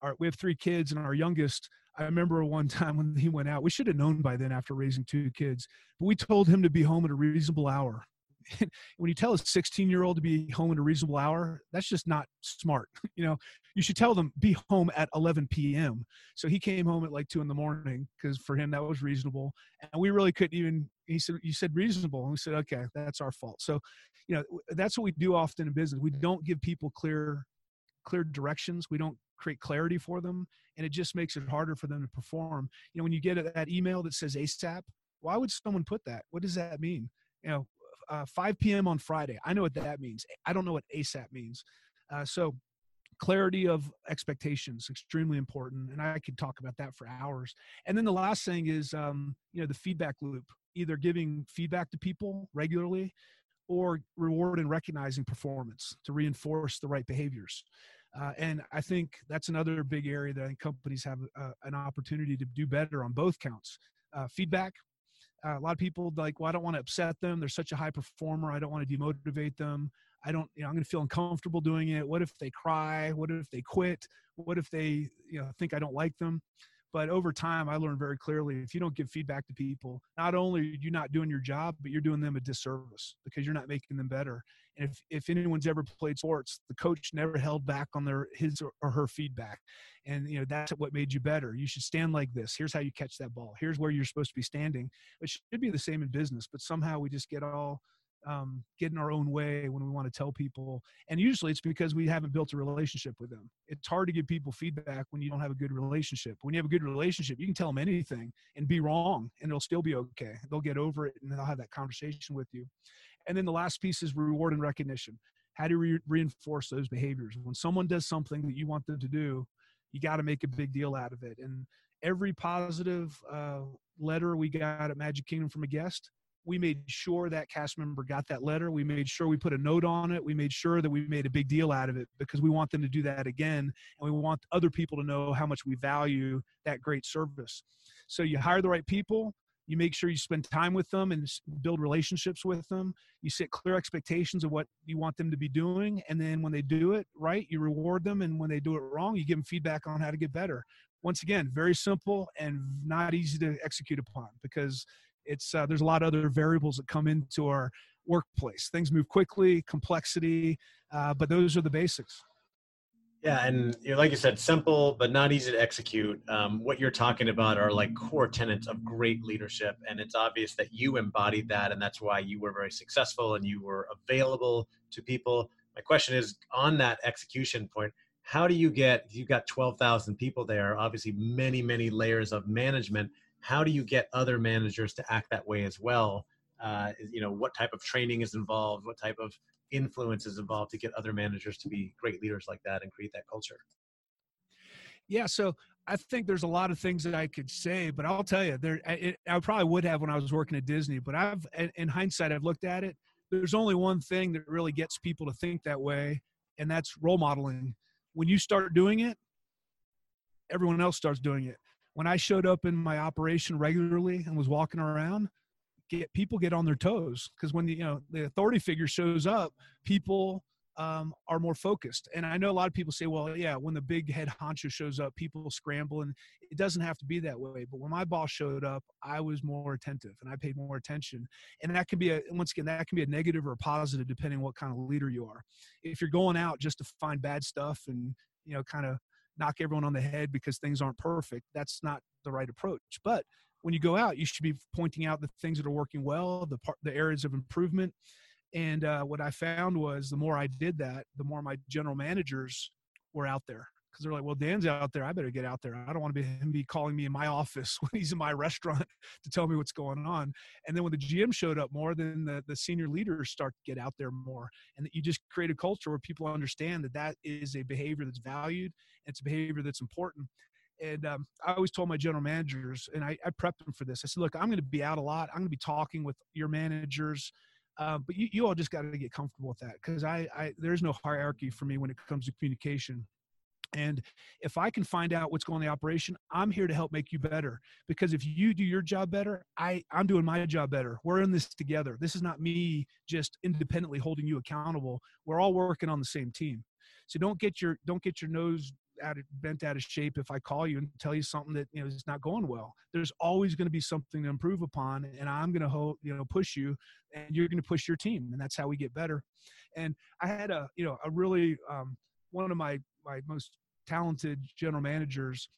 our, 0.06 0.16
we 0.18 0.26
have 0.26 0.36
three 0.36 0.54
kids, 0.54 0.92
and 0.92 1.00
our 1.00 1.14
youngest, 1.14 1.68
I 1.98 2.04
remember 2.04 2.44
one 2.44 2.68
time 2.80 2.96
when 2.96 3.16
he 3.16 3.28
went 3.28 3.48
out. 3.48 3.62
We 3.62 3.70
should 3.70 3.86
have 3.88 3.96
known 3.96 4.22
by 4.22 4.36
then 4.36 4.52
after 4.52 4.74
raising 4.74 5.04
two 5.04 5.30
kids, 5.32 5.66
but 5.98 6.06
we 6.06 6.14
told 6.14 6.48
him 6.48 6.62
to 6.62 6.70
be 6.70 6.82
home 6.82 7.04
at 7.04 7.10
a 7.10 7.14
reasonable 7.14 7.68
hour. 7.68 8.04
when 8.98 9.08
you 9.08 9.14
tell 9.14 9.32
a 9.32 9.38
16 9.38 9.90
year 9.90 10.04
old 10.04 10.16
to 10.16 10.22
be 10.22 10.48
home 10.52 10.70
at 10.70 10.78
a 10.78 10.82
reasonable 10.82 11.16
hour, 11.16 11.62
that's 11.72 11.88
just 11.88 12.06
not 12.06 12.26
smart. 12.40 12.88
You 13.16 13.24
know, 13.24 13.38
you 13.74 13.82
should 13.82 13.96
tell 13.96 14.14
them 14.14 14.30
be 14.38 14.56
home 14.68 14.90
at 14.94 15.08
11 15.14 15.48
p.m. 15.50 16.04
So 16.34 16.48
he 16.48 16.58
came 16.58 16.84
home 16.84 17.02
at 17.02 17.12
like 17.12 17.28
two 17.28 17.40
in 17.40 17.48
the 17.48 17.54
morning 17.54 18.06
because 18.16 18.36
for 18.36 18.56
him 18.56 18.70
that 18.72 18.82
was 18.82 19.00
reasonable. 19.02 19.52
And 19.80 20.00
we 20.00 20.10
really 20.10 20.32
couldn't 20.32 20.56
even. 20.56 20.90
He 21.06 21.18
said, 21.18 21.36
"You 21.42 21.54
said 21.54 21.74
reasonable," 21.74 22.22
and 22.22 22.30
we 22.30 22.36
said, 22.36 22.52
"Okay, 22.54 22.84
that's 22.94 23.22
our 23.22 23.32
fault." 23.32 23.62
So, 23.62 23.80
you 24.28 24.36
know, 24.36 24.42
that's 24.70 24.98
what 24.98 25.04
we 25.04 25.12
do 25.12 25.34
often 25.34 25.66
in 25.66 25.72
business. 25.72 25.98
We 25.98 26.10
don't 26.10 26.44
give 26.44 26.60
people 26.60 26.92
clear, 26.94 27.46
clear 28.06 28.24
directions. 28.24 28.86
We 28.90 28.96
don't 28.96 29.18
create 29.36 29.60
clarity 29.60 29.98
for 29.98 30.22
them 30.22 30.46
and 30.76 30.86
it 30.86 30.92
just 30.92 31.14
makes 31.14 31.36
it 31.36 31.48
harder 31.48 31.74
for 31.74 31.86
them 31.86 32.02
to 32.02 32.08
perform. 32.08 32.68
You 32.92 32.98
know 32.98 33.02
when 33.04 33.12
you 33.12 33.20
get 33.20 33.54
that 33.54 33.68
email 33.68 34.02
that 34.02 34.14
says 34.14 34.34
asap 34.34 34.82
why 35.20 35.36
would 35.36 35.50
someone 35.50 35.84
put 35.84 36.02
that? 36.04 36.24
What 36.30 36.42
does 36.42 36.54
that 36.54 36.80
mean? 36.80 37.10
You 37.42 37.50
know 37.50 37.66
uh, 38.08 38.24
5 38.24 38.58
p.m 38.60 38.86
on 38.86 38.98
friday 38.98 39.36
i 39.44 39.52
know 39.52 39.62
what 39.62 39.74
that 39.74 40.00
means. 40.00 40.24
I 40.46 40.52
don't 40.52 40.64
know 40.64 40.72
what 40.72 40.84
asap 40.96 41.26
means. 41.32 41.64
Uh, 42.12 42.24
so 42.24 42.54
clarity 43.18 43.66
of 43.66 43.90
expectations 44.10 44.88
extremely 44.90 45.38
important 45.38 45.90
and 45.90 46.02
i 46.02 46.18
could 46.18 46.36
talk 46.36 46.60
about 46.60 46.76
that 46.78 46.94
for 46.94 47.08
hours. 47.08 47.54
And 47.86 47.96
then 47.96 48.04
the 48.04 48.12
last 48.12 48.44
thing 48.44 48.68
is 48.68 48.94
um, 48.94 49.34
you 49.52 49.60
know 49.60 49.66
the 49.66 49.74
feedback 49.74 50.14
loop 50.20 50.44
either 50.74 50.96
giving 50.96 51.46
feedback 51.48 51.90
to 51.90 51.98
people 51.98 52.48
regularly 52.52 53.14
or 53.68 54.00
reward 54.16 54.60
and 54.60 54.70
recognizing 54.70 55.24
performance 55.24 55.96
to 56.04 56.12
reinforce 56.12 56.78
the 56.78 56.86
right 56.86 57.06
behaviors 57.06 57.64
Uh, 58.18 58.32
and 58.38 58.62
I 58.72 58.80
think 58.80 59.18
that's 59.28 59.48
another 59.48 59.84
big 59.84 60.06
area 60.06 60.32
that 60.34 60.44
I 60.44 60.46
think 60.48 60.58
companies 60.58 61.04
have 61.04 61.18
uh, 61.38 61.50
an 61.64 61.74
opportunity 61.74 62.36
to 62.36 62.44
do 62.44 62.66
better 62.66 63.04
on 63.04 63.12
both 63.12 63.38
counts. 63.38 63.78
Uh, 64.16 64.26
feedback. 64.28 64.72
Uh, 65.44 65.58
a 65.58 65.60
lot 65.60 65.72
of 65.72 65.78
people 65.78 66.12
like, 66.16 66.40
well, 66.40 66.48
I 66.48 66.52
don't 66.52 66.62
want 66.62 66.74
to 66.74 66.80
upset 66.80 67.16
them. 67.20 67.40
They're 67.40 67.48
such 67.48 67.72
a 67.72 67.76
high 67.76 67.90
performer. 67.90 68.52
I 68.52 68.58
don't 68.58 68.70
want 68.70 68.88
to 68.88 68.96
demotivate 68.96 69.56
them. 69.56 69.90
I 70.24 70.32
don't, 70.32 70.48
you 70.54 70.62
know, 70.62 70.68
I'm 70.68 70.74
going 70.74 70.82
to 70.82 70.88
feel 70.88 71.02
uncomfortable 71.02 71.60
doing 71.60 71.90
it. 71.90 72.06
What 72.06 72.22
if 72.22 72.36
they 72.38 72.50
cry? 72.50 73.12
What 73.12 73.30
if 73.30 73.50
they 73.50 73.60
quit? 73.60 74.06
What 74.36 74.58
if 74.58 74.70
they, 74.70 75.08
you 75.30 75.40
know, 75.40 75.50
think 75.58 75.74
I 75.74 75.78
don't 75.78 75.94
like 75.94 76.16
them? 76.18 76.40
But 76.92 77.10
over 77.10 77.32
time, 77.32 77.68
I 77.68 77.76
learned 77.76 77.98
very 77.98 78.16
clearly 78.16 78.62
if 78.62 78.72
you 78.72 78.80
don't 78.80 78.94
give 78.94 79.10
feedback 79.10 79.46
to 79.48 79.52
people, 79.54 80.00
not 80.16 80.34
only 80.34 80.60
are 80.60 80.64
you 80.80 80.90
not 80.90 81.12
doing 81.12 81.28
your 81.28 81.40
job, 81.40 81.76
but 81.82 81.90
you're 81.90 82.00
doing 82.00 82.20
them 82.20 82.36
a 82.36 82.40
disservice 82.40 83.14
because 83.24 83.44
you're 83.44 83.54
not 83.54 83.68
making 83.68 83.98
them 83.98 84.08
better. 84.08 84.42
And 84.76 84.90
if, 84.90 85.00
if 85.10 85.30
anyone's 85.30 85.66
ever 85.66 85.82
played 85.82 86.18
sports, 86.18 86.60
the 86.68 86.74
coach 86.74 87.10
never 87.14 87.38
held 87.38 87.66
back 87.66 87.88
on 87.94 88.04
their 88.04 88.28
his 88.34 88.62
or 88.82 88.90
her 88.90 89.06
feedback. 89.06 89.60
And 90.06 90.28
you 90.28 90.38
know 90.38 90.44
that's 90.48 90.72
what 90.72 90.92
made 90.92 91.12
you 91.12 91.20
better. 91.20 91.54
You 91.54 91.66
should 91.66 91.82
stand 91.82 92.12
like 92.12 92.32
this. 92.32 92.54
Here's 92.56 92.72
how 92.72 92.80
you 92.80 92.92
catch 92.92 93.18
that 93.18 93.34
ball. 93.34 93.54
Here's 93.58 93.78
where 93.78 93.90
you're 93.90 94.04
supposed 94.04 94.30
to 94.30 94.36
be 94.36 94.42
standing. 94.42 94.90
It 95.20 95.30
should 95.30 95.60
be 95.60 95.70
the 95.70 95.78
same 95.78 96.02
in 96.02 96.08
business, 96.08 96.46
but 96.50 96.60
somehow 96.60 96.98
we 96.98 97.08
just 97.08 97.28
get 97.28 97.42
all 97.42 97.80
um, 98.26 98.64
get 98.78 98.92
in 98.92 98.98
our 98.98 99.12
own 99.12 99.30
way 99.30 99.68
when 99.68 99.84
we 99.84 99.90
want 99.90 100.12
to 100.12 100.16
tell 100.16 100.32
people. 100.32 100.82
And 101.08 101.20
usually 101.20 101.52
it's 101.52 101.60
because 101.60 101.94
we 101.94 102.06
haven't 102.06 102.32
built 102.32 102.52
a 102.52 102.56
relationship 102.56 103.14
with 103.20 103.30
them. 103.30 103.48
It's 103.68 103.86
hard 103.86 104.08
to 104.08 104.12
give 104.12 104.26
people 104.26 104.52
feedback 104.52 105.06
when 105.10 105.22
you 105.22 105.30
don't 105.30 105.40
have 105.40 105.52
a 105.52 105.54
good 105.56 105.72
relationship. 105.72 106.36
When 106.42 106.52
you 106.52 106.58
have 106.58 106.66
a 106.66 106.68
good 106.70 106.82
relationship, 106.82 107.38
you 107.38 107.46
can 107.46 107.54
tell 107.54 107.68
them 107.68 107.78
anything 107.78 108.32
and 108.56 108.66
be 108.66 108.80
wrong 108.80 109.30
and 109.40 109.50
it'll 109.50 109.60
still 109.60 109.82
be 109.82 109.94
okay. 109.94 110.34
They'll 110.50 110.60
get 110.60 110.76
over 110.76 111.06
it 111.06 111.14
and 111.22 111.30
they'll 111.30 111.44
have 111.44 111.58
that 111.58 111.70
conversation 111.70 112.34
with 112.34 112.48
you. 112.52 112.66
And 113.26 113.36
then 113.36 113.44
the 113.44 113.52
last 113.52 113.80
piece 113.80 114.02
is 114.02 114.14
reward 114.14 114.52
and 114.52 114.62
recognition. 114.62 115.18
How 115.54 115.68
do 115.68 115.74
you 115.74 115.78
re- 115.78 115.98
reinforce 116.06 116.68
those 116.68 116.88
behaviors? 116.88 117.36
When 117.42 117.54
someone 117.54 117.86
does 117.86 118.06
something 118.06 118.42
that 118.42 118.56
you 118.56 118.66
want 118.66 118.86
them 118.86 118.98
to 119.00 119.08
do, 119.08 119.46
you 119.92 120.00
got 120.00 120.16
to 120.16 120.22
make 120.22 120.44
a 120.44 120.48
big 120.48 120.72
deal 120.72 120.94
out 120.94 121.12
of 121.12 121.22
it. 121.22 121.38
And 121.38 121.66
every 122.02 122.32
positive 122.32 123.18
uh, 123.32 123.60
letter 123.98 124.36
we 124.36 124.48
got 124.48 124.90
at 124.90 124.96
Magic 124.96 125.26
Kingdom 125.26 125.48
from 125.48 125.62
a 125.62 125.66
guest, 125.66 126.10
we 126.44 126.58
made 126.58 126.82
sure 126.86 127.28
that 127.28 127.50
cast 127.50 127.76
member 127.76 128.04
got 128.04 128.26
that 128.28 128.42
letter. 128.42 128.70
We 128.70 128.84
made 128.84 129.08
sure 129.08 129.26
we 129.26 129.36
put 129.36 129.52
a 129.52 129.58
note 129.58 129.84
on 129.84 130.12
it. 130.12 130.24
We 130.24 130.32
made 130.32 130.52
sure 130.52 130.80
that 130.80 130.88
we 130.88 131.06
made 131.08 131.26
a 131.26 131.30
big 131.30 131.48
deal 131.48 131.72
out 131.72 131.88
of 131.88 131.96
it 131.96 132.08
because 132.18 132.40
we 132.40 132.50
want 132.50 132.70
them 132.70 132.82
to 132.82 132.88
do 132.88 133.02
that 133.02 133.26
again. 133.26 133.72
And 134.00 134.12
we 134.12 134.12
want 134.12 134.40
other 134.52 134.70
people 134.70 134.96
to 134.98 135.04
know 135.04 135.32
how 135.32 135.46
much 135.46 135.66
we 135.66 135.74
value 135.74 136.40
that 136.64 136.80
great 136.80 137.04
service. 137.04 137.64
So 138.06 138.22
you 138.22 138.38
hire 138.38 138.62
the 138.62 138.68
right 138.68 138.86
people. 138.86 139.34
You 139.66 139.76
make 139.76 139.94
sure 139.94 140.10
you 140.10 140.16
spend 140.16 140.48
time 140.50 140.74
with 140.74 140.88
them 140.90 141.12
and 141.12 141.28
build 141.60 141.80
relationships 141.80 142.44
with 142.44 142.66
them. 142.68 142.94
You 143.22 143.30
set 143.30 143.50
clear 143.50 143.76
expectations 143.76 144.44
of 144.44 144.52
what 144.52 144.66
you 144.84 144.96
want 144.98 145.16
them 145.16 145.30
to 145.30 145.36
be 145.36 145.48
doing. 145.48 146.02
And 146.08 146.20
then 146.20 146.42
when 146.42 146.52
they 146.52 146.62
do 146.62 146.92
it 146.92 147.06
right, 147.16 147.46
you 147.50 147.60
reward 147.60 148.04
them. 148.04 148.22
And 148.22 148.38
when 148.38 148.50
they 148.50 148.60
do 148.60 148.76
it 148.76 148.80
wrong, 148.80 149.16
you 149.16 149.26
give 149.26 149.38
them 149.38 149.44
feedback 149.44 149.86
on 149.86 150.00
how 150.00 150.10
to 150.10 150.16
get 150.16 150.32
better. 150.32 150.64
Once 151.02 151.22
again, 151.22 151.50
very 151.52 151.74
simple 151.74 152.28
and 152.38 152.60
not 152.84 153.14
easy 153.14 153.38
to 153.38 153.56
execute 153.64 153.98
upon 153.98 154.28
because 154.42 154.86
it's 155.24 155.54
uh, 155.54 155.66
there's 155.66 155.80
a 155.80 155.84
lot 155.84 156.02
of 156.02 156.08
other 156.08 156.28
variables 156.28 156.76
that 156.76 156.86
come 156.86 157.08
into 157.08 157.48
our 157.48 157.70
workplace. 158.06 158.68
Things 158.70 158.92
move 158.92 159.08
quickly, 159.08 159.62
complexity, 159.62 160.58
uh, 160.92 161.14
but 161.14 161.28
those 161.28 161.56
are 161.56 161.62
the 161.62 161.70
basics. 161.70 162.22
Yeah, 163.26 163.44
and 163.44 163.76
like 163.96 164.12
you 164.12 164.16
said, 164.16 164.38
simple 164.38 164.94
but 165.00 165.10
not 165.10 165.32
easy 165.32 165.50
to 165.50 165.60
execute. 165.60 166.22
Um, 166.28 166.62
what 166.62 166.78
you're 166.78 166.92
talking 166.92 167.28
about 167.28 167.58
are 167.58 167.72
like 167.72 167.92
core 167.92 168.28
tenets 168.28 168.68
of 168.68 168.84
great 168.84 169.24
leadership, 169.24 169.76
and 169.90 169.98
it's 169.98 170.14
obvious 170.14 170.54
that 170.54 170.72
you 170.72 170.96
embodied 170.96 171.48
that, 171.48 171.72
and 171.72 171.82
that's 171.82 172.00
why 172.00 172.20
you 172.20 172.38
were 172.38 172.52
very 172.52 172.70
successful 172.70 173.34
and 173.34 173.44
you 173.44 173.60
were 173.60 173.88
available 174.08 174.68
to 174.92 175.02
people. 175.02 175.50
My 175.74 175.82
question 175.82 176.14
is 176.14 176.36
on 176.54 176.78
that 176.78 177.00
execution 177.02 177.68
point. 177.68 177.92
How 178.22 178.46
do 178.46 178.54
you 178.54 178.70
get? 178.70 179.06
You've 179.10 179.26
got 179.26 179.48
twelve 179.48 179.76
thousand 179.76 180.18
people 180.18 180.44
there. 180.44 180.78
Obviously, 180.78 181.10
many 181.16 181.62
many 181.62 181.90
layers 181.90 182.32
of 182.32 182.46
management 182.46 183.10
how 183.40 183.62
do 183.62 183.70
you 183.70 183.84
get 183.84 184.08
other 184.12 184.38
managers 184.38 184.92
to 184.94 185.04
act 185.08 185.30
that 185.30 185.46
way 185.46 185.62
as 185.64 185.78
well 185.78 186.26
uh, 186.62 186.92
you 187.12 187.20
know 187.20 187.30
what 187.30 187.54
type 187.54 187.70
of 187.72 187.82
training 187.82 188.22
is 188.22 188.34
involved 188.34 188.86
what 188.86 188.98
type 188.98 189.16
of 189.20 189.32
influence 189.70 190.26
is 190.26 190.38
involved 190.38 190.70
to 190.70 190.78
get 190.78 190.92
other 190.94 191.12
managers 191.12 191.58
to 191.58 191.68
be 191.68 191.94
great 192.00 192.22
leaders 192.22 192.46
like 192.48 192.60
that 192.64 192.82
and 192.82 192.92
create 192.92 193.12
that 193.12 193.24
culture. 193.30 193.58
Yeah 195.08 195.26
so 195.26 195.54
i 195.86 195.94
think 195.94 196.26
there's 196.26 196.42
a 196.42 196.48
lot 196.48 196.72
of 196.72 196.80
things 196.80 197.04
that 197.04 197.14
i 197.14 197.28
could 197.28 197.48
say 197.48 197.90
but 197.90 198.04
i'll 198.04 198.24
tell 198.24 198.42
you 198.42 198.58
there 198.58 198.80
it, 198.86 199.16
i 199.28 199.38
probably 199.38 199.62
would 199.64 199.84
have 199.84 200.00
when 200.00 200.10
i 200.10 200.16
was 200.16 200.32
working 200.32 200.58
at 200.58 200.64
disney 200.66 200.98
but 200.98 201.14
i've 201.14 201.46
in 201.76 201.86
hindsight 201.86 202.32
i've 202.32 202.42
looked 202.42 202.64
at 202.64 202.82
it. 202.82 202.96
There's 203.30 203.54
only 203.54 203.76
one 203.76 204.00
thing 204.00 204.32
that 204.32 204.42
really 204.48 204.72
gets 204.72 204.98
people 204.98 205.26
to 205.26 205.32
think 205.32 205.62
that 205.62 205.80
way 205.80 206.22
and 206.58 206.68
that's 206.70 206.94
role 207.00 207.18
modeling. 207.18 207.74
When 208.14 208.26
you 208.26 208.38
start 208.38 208.74
doing 208.74 209.00
it 209.00 209.16
everyone 210.50 210.80
else 210.80 210.96
starts 210.96 211.20
doing 211.20 211.44
it. 211.44 211.56
When 211.94 212.06
I 212.06 212.16
showed 212.16 212.46
up 212.46 212.64
in 212.64 212.76
my 212.76 212.98
operation 212.98 213.58
regularly 213.58 214.24
and 214.26 214.36
was 214.36 214.48
walking 214.48 214.80
around, 214.80 215.28
get 215.90 216.12
people 216.12 216.38
get 216.38 216.52
on 216.52 216.64
their 216.64 216.74
toes 216.76 217.30
because 217.36 217.52
when 217.52 217.66
the 217.66 217.74
you 217.74 217.84
know 217.84 218.00
the 218.10 218.24
authority 218.24 218.58
figure 218.58 218.86
shows 218.86 219.26
up, 219.26 219.52
people 219.84 220.44
um, 220.78 221.14
are 221.28 221.38
more 221.38 221.54
focused. 221.54 222.08
And 222.14 222.26
I 222.26 222.36
know 222.36 222.50
a 222.50 222.52
lot 222.52 222.66
of 222.66 222.74
people 222.74 222.92
say, 222.92 223.06
well, 223.06 223.36
yeah, 223.36 223.54
when 223.56 223.74
the 223.74 223.80
big 223.80 224.12
head 224.12 224.28
honcho 224.40 224.70
shows 224.70 225.00
up, 225.00 225.14
people 225.16 225.50
scramble, 225.50 226.02
and 226.02 226.14
it 226.50 226.58
doesn't 226.58 226.82
have 226.82 226.98
to 226.98 227.06
be 227.06 227.18
that 227.20 227.38
way. 227.38 227.66
But 227.70 227.80
when 227.80 227.90
my 227.90 228.04
boss 228.04 228.30
showed 228.30 228.64
up, 228.64 228.82
I 229.02 229.20
was 229.20 229.42
more 229.42 229.74
attentive 229.74 230.12
and 230.22 230.30
I 230.30 230.36
paid 230.36 230.56
more 230.56 230.76
attention. 230.76 231.26
And 231.62 231.74
that 231.74 231.88
can 231.88 231.98
be 231.98 232.10
a 232.10 232.20
once 232.30 232.52
again 232.52 232.66
that 232.66 232.86
can 232.86 232.96
be 232.96 233.02
a 233.02 233.06
negative 233.06 233.46
or 233.46 233.52
a 233.52 233.56
positive 233.56 234.06
depending 234.06 234.40
what 234.40 234.54
kind 234.54 234.72
of 234.72 234.78
leader 234.78 235.08
you 235.08 235.24
are. 235.24 235.42
If 235.82 236.00
you're 236.00 236.10
going 236.10 236.36
out 236.36 236.60
just 236.60 236.78
to 236.78 236.84
find 237.00 237.20
bad 237.22 237.42
stuff 237.42 237.80
and 237.88 238.14
you 238.44 238.54
know 238.54 238.62
kind 238.62 238.86
of 238.86 238.98
knock 239.38 239.56
everyone 239.60 239.84
on 239.84 239.92
the 239.92 240.00
head 240.00 240.32
because 240.32 240.58
things 240.58 240.80
aren't 240.80 240.98
perfect. 240.98 241.44
That's 241.54 241.80
not 241.82 242.00
the 242.24 242.32
right 242.32 242.48
approach. 242.48 243.00
But 243.04 243.24
when 243.62 243.74
you 243.74 243.80
go 243.80 243.96
out, 243.96 244.16
you 244.18 244.26
should 244.26 244.42
be 244.42 244.54
pointing 244.74 245.06
out 245.06 245.20
the 245.20 245.30
things 245.40 245.58
that 245.58 245.66
are 245.66 245.70
working 245.70 246.04
well, 246.04 246.46
the 246.46 246.58
part, 246.58 246.78
the 246.82 246.94
areas 246.94 247.24
of 247.24 247.34
improvement. 247.34 247.92
And 248.54 248.84
uh, 248.84 249.02
what 249.02 249.20
I 249.20 249.30
found 249.30 249.76
was 249.76 250.08
the 250.08 250.16
more 250.16 250.38
I 250.38 250.46
did 250.46 250.78
that, 250.78 251.04
the 251.16 251.24
more 251.24 251.42
my 251.42 251.58
general 251.68 251.94
managers 251.94 252.70
were 253.12 253.26
out 253.26 253.42
there 253.48 253.68
because 253.96 254.04
they're 254.04 254.12
like, 254.12 254.24
well, 254.24 254.34
Dan's 254.34 254.66
out 254.66 254.92
there. 254.92 255.04
I 255.04 255.12
better 255.12 255.30
get 255.30 255.46
out 255.46 255.62
there. 255.62 255.82
I 255.88 255.92
don't 255.92 256.02
want 256.02 256.14
to 256.14 256.20
be 256.20 256.26
him 256.26 256.52
be 256.52 256.64
calling 256.64 256.94
me 256.94 257.06
in 257.06 257.12
my 257.12 257.26
office 257.26 257.78
when 257.80 257.98
he's 257.98 258.12
in 258.12 258.18
my 258.18 258.32
restaurant 258.32 258.84
to 259.24 259.30
tell 259.30 259.46
me 259.46 259.56
what's 259.56 259.72
going 259.72 260.04
on. 260.06 260.32
And 260.66 260.76
then 260.76 260.82
when 260.84 260.92
the 260.92 260.98
GM 260.98 261.32
showed 261.32 261.58
up 261.58 261.72
more, 261.72 261.94
then 261.94 262.24
the, 262.26 262.44
the 262.46 262.56
senior 262.56 262.88
leaders 262.88 263.30
start 263.30 263.54
to 263.54 263.72
get 263.72 263.82
out 263.82 263.94
there 263.98 264.10
more. 264.10 264.50
And 264.76 264.84
that 264.84 264.94
you 264.94 265.00
just 265.00 265.20
create 265.30 265.50
a 265.50 265.54
culture 265.54 265.90
where 265.90 265.98
people 265.98 266.26
understand 266.26 266.84
that 266.84 266.92
that 266.92 267.16
is 267.24 267.56
a 267.56 267.62
behavior 267.62 268.04
that's 268.04 268.18
valued. 268.18 268.72
It's 269.06 269.20
a 269.20 269.24
behavior 269.24 269.62
that's 269.62 269.80
important. 269.80 270.28
And 270.82 271.06
um, 271.06 271.26
I 271.46 271.54
always 271.54 271.70
told 271.70 271.88
my 271.88 271.96
general 271.96 272.22
managers, 272.22 272.86
and 272.94 273.02
I, 273.02 273.16
I 273.24 273.30
prepped 273.30 273.64
them 273.64 273.72
for 273.72 273.86
this. 273.86 274.02
I 274.04 274.08
said, 274.08 274.20
look, 274.20 274.36
I'm 274.36 274.46
going 274.46 274.56
to 274.56 274.62
be 274.62 274.84
out 274.84 274.98
a 274.98 275.00
lot. 275.00 275.30
I'm 275.32 275.38
going 275.38 275.46
to 275.46 275.50
be 275.50 275.56
talking 275.56 276.04
with 276.04 276.16
your 276.34 276.48
managers. 276.48 277.32
Uh, 277.78 277.96
but 277.98 278.14
you, 278.14 278.28
you 278.32 278.46
all 278.46 278.54
just 278.54 278.70
got 278.70 278.82
to 278.82 278.98
get 278.98 279.10
comfortable 279.10 279.48
with 279.48 279.58
that 279.58 279.74
because 279.74 280.04
I, 280.04 280.26
I 280.36 280.54
there's 280.58 280.82
no 280.82 280.92
hierarchy 281.04 281.50
for 281.50 281.66
me 281.66 281.76
when 281.76 281.90
it 281.90 281.96
comes 282.08 282.24
to 282.26 282.32
communication 282.38 283.06
and 283.74 284.00
if 284.40 284.56
I 284.56 284.70
can 284.70 284.84
find 284.84 285.12
out 285.12 285.30
what's 285.32 285.44
going 285.44 285.56
on 285.56 285.62
in 285.62 285.66
the 285.66 285.72
operation, 285.72 286.16
I'm 286.32 286.50
here 286.50 286.66
to 286.66 286.74
help 286.74 286.92
make 286.92 287.12
you 287.12 287.18
better. 287.18 287.60
Because 287.88 288.12
if 288.12 288.24
you 288.24 288.54
do 288.54 288.64
your 288.64 288.82
job 288.82 289.10
better, 289.10 289.44
I, 289.58 289.82
I'm 289.92 290.06
doing 290.06 290.24
my 290.24 290.44
job 290.46 290.70
better. 290.70 290.98
We're 291.04 291.22
in 291.22 291.30
this 291.30 291.48
together. 291.48 291.96
This 292.00 292.14
is 292.14 292.22
not 292.22 292.40
me 292.40 292.86
just 293.08 293.38
independently 293.42 293.98
holding 293.98 294.26
you 294.26 294.38
accountable. 294.38 295.00
We're 295.24 295.40
all 295.40 295.52
working 295.52 295.88
on 295.88 295.98
the 295.98 296.04
same 296.04 296.30
team. 296.32 296.64
So 297.06 297.18
don't 297.18 297.38
get 297.38 297.60
your 297.62 297.78
don't 297.86 298.02
get 298.02 298.20
your 298.20 298.30
nose 298.30 298.72
out 299.02 299.18
of, 299.18 299.24
bent 299.42 299.62
out 299.62 299.76
of 299.76 299.82
shape 299.82 300.16
if 300.18 300.30
I 300.30 300.38
call 300.38 300.66
you 300.66 300.78
and 300.78 300.88
tell 300.98 301.14
you 301.14 301.22
something 301.22 301.52
that 301.54 301.68
you 301.72 301.80
know 301.80 301.86
is 301.86 302.06
not 302.06 302.20
going 302.20 302.46
well. 302.46 302.74
There's 302.92 303.12
always 303.20 303.54
going 303.54 303.66
to 303.66 303.72
be 303.72 303.80
something 303.80 304.22
to 304.22 304.28
improve 304.28 304.62
upon, 304.62 305.06
and 305.18 305.28
I'm 305.28 305.52
going 305.52 305.62
to 305.62 305.68
hold 305.68 305.98
you 306.02 306.14
know 306.14 306.24
push 306.28 306.56
you, 306.56 306.76
and 307.14 307.36
you're 307.36 307.48
going 307.48 307.62
to 307.62 307.68
push 307.68 307.86
your 307.86 307.96
team, 307.96 308.30
and 308.32 308.40
that's 308.40 308.56
how 308.56 308.68
we 308.68 308.76
get 308.76 308.94
better. 308.94 309.22
And 309.76 309.94
I 310.20 310.26
had 310.26 310.50
a 310.50 310.68
you 310.76 310.84
know 310.84 310.98
a 311.04 311.10
really 311.10 311.56
um, 311.70 311.96
one 312.30 312.50
of 312.50 312.56
my 312.56 312.78
my 313.06 313.20
most 313.28 313.50
talented 313.86 314.40
general 314.56 314.82
managers 314.82 315.48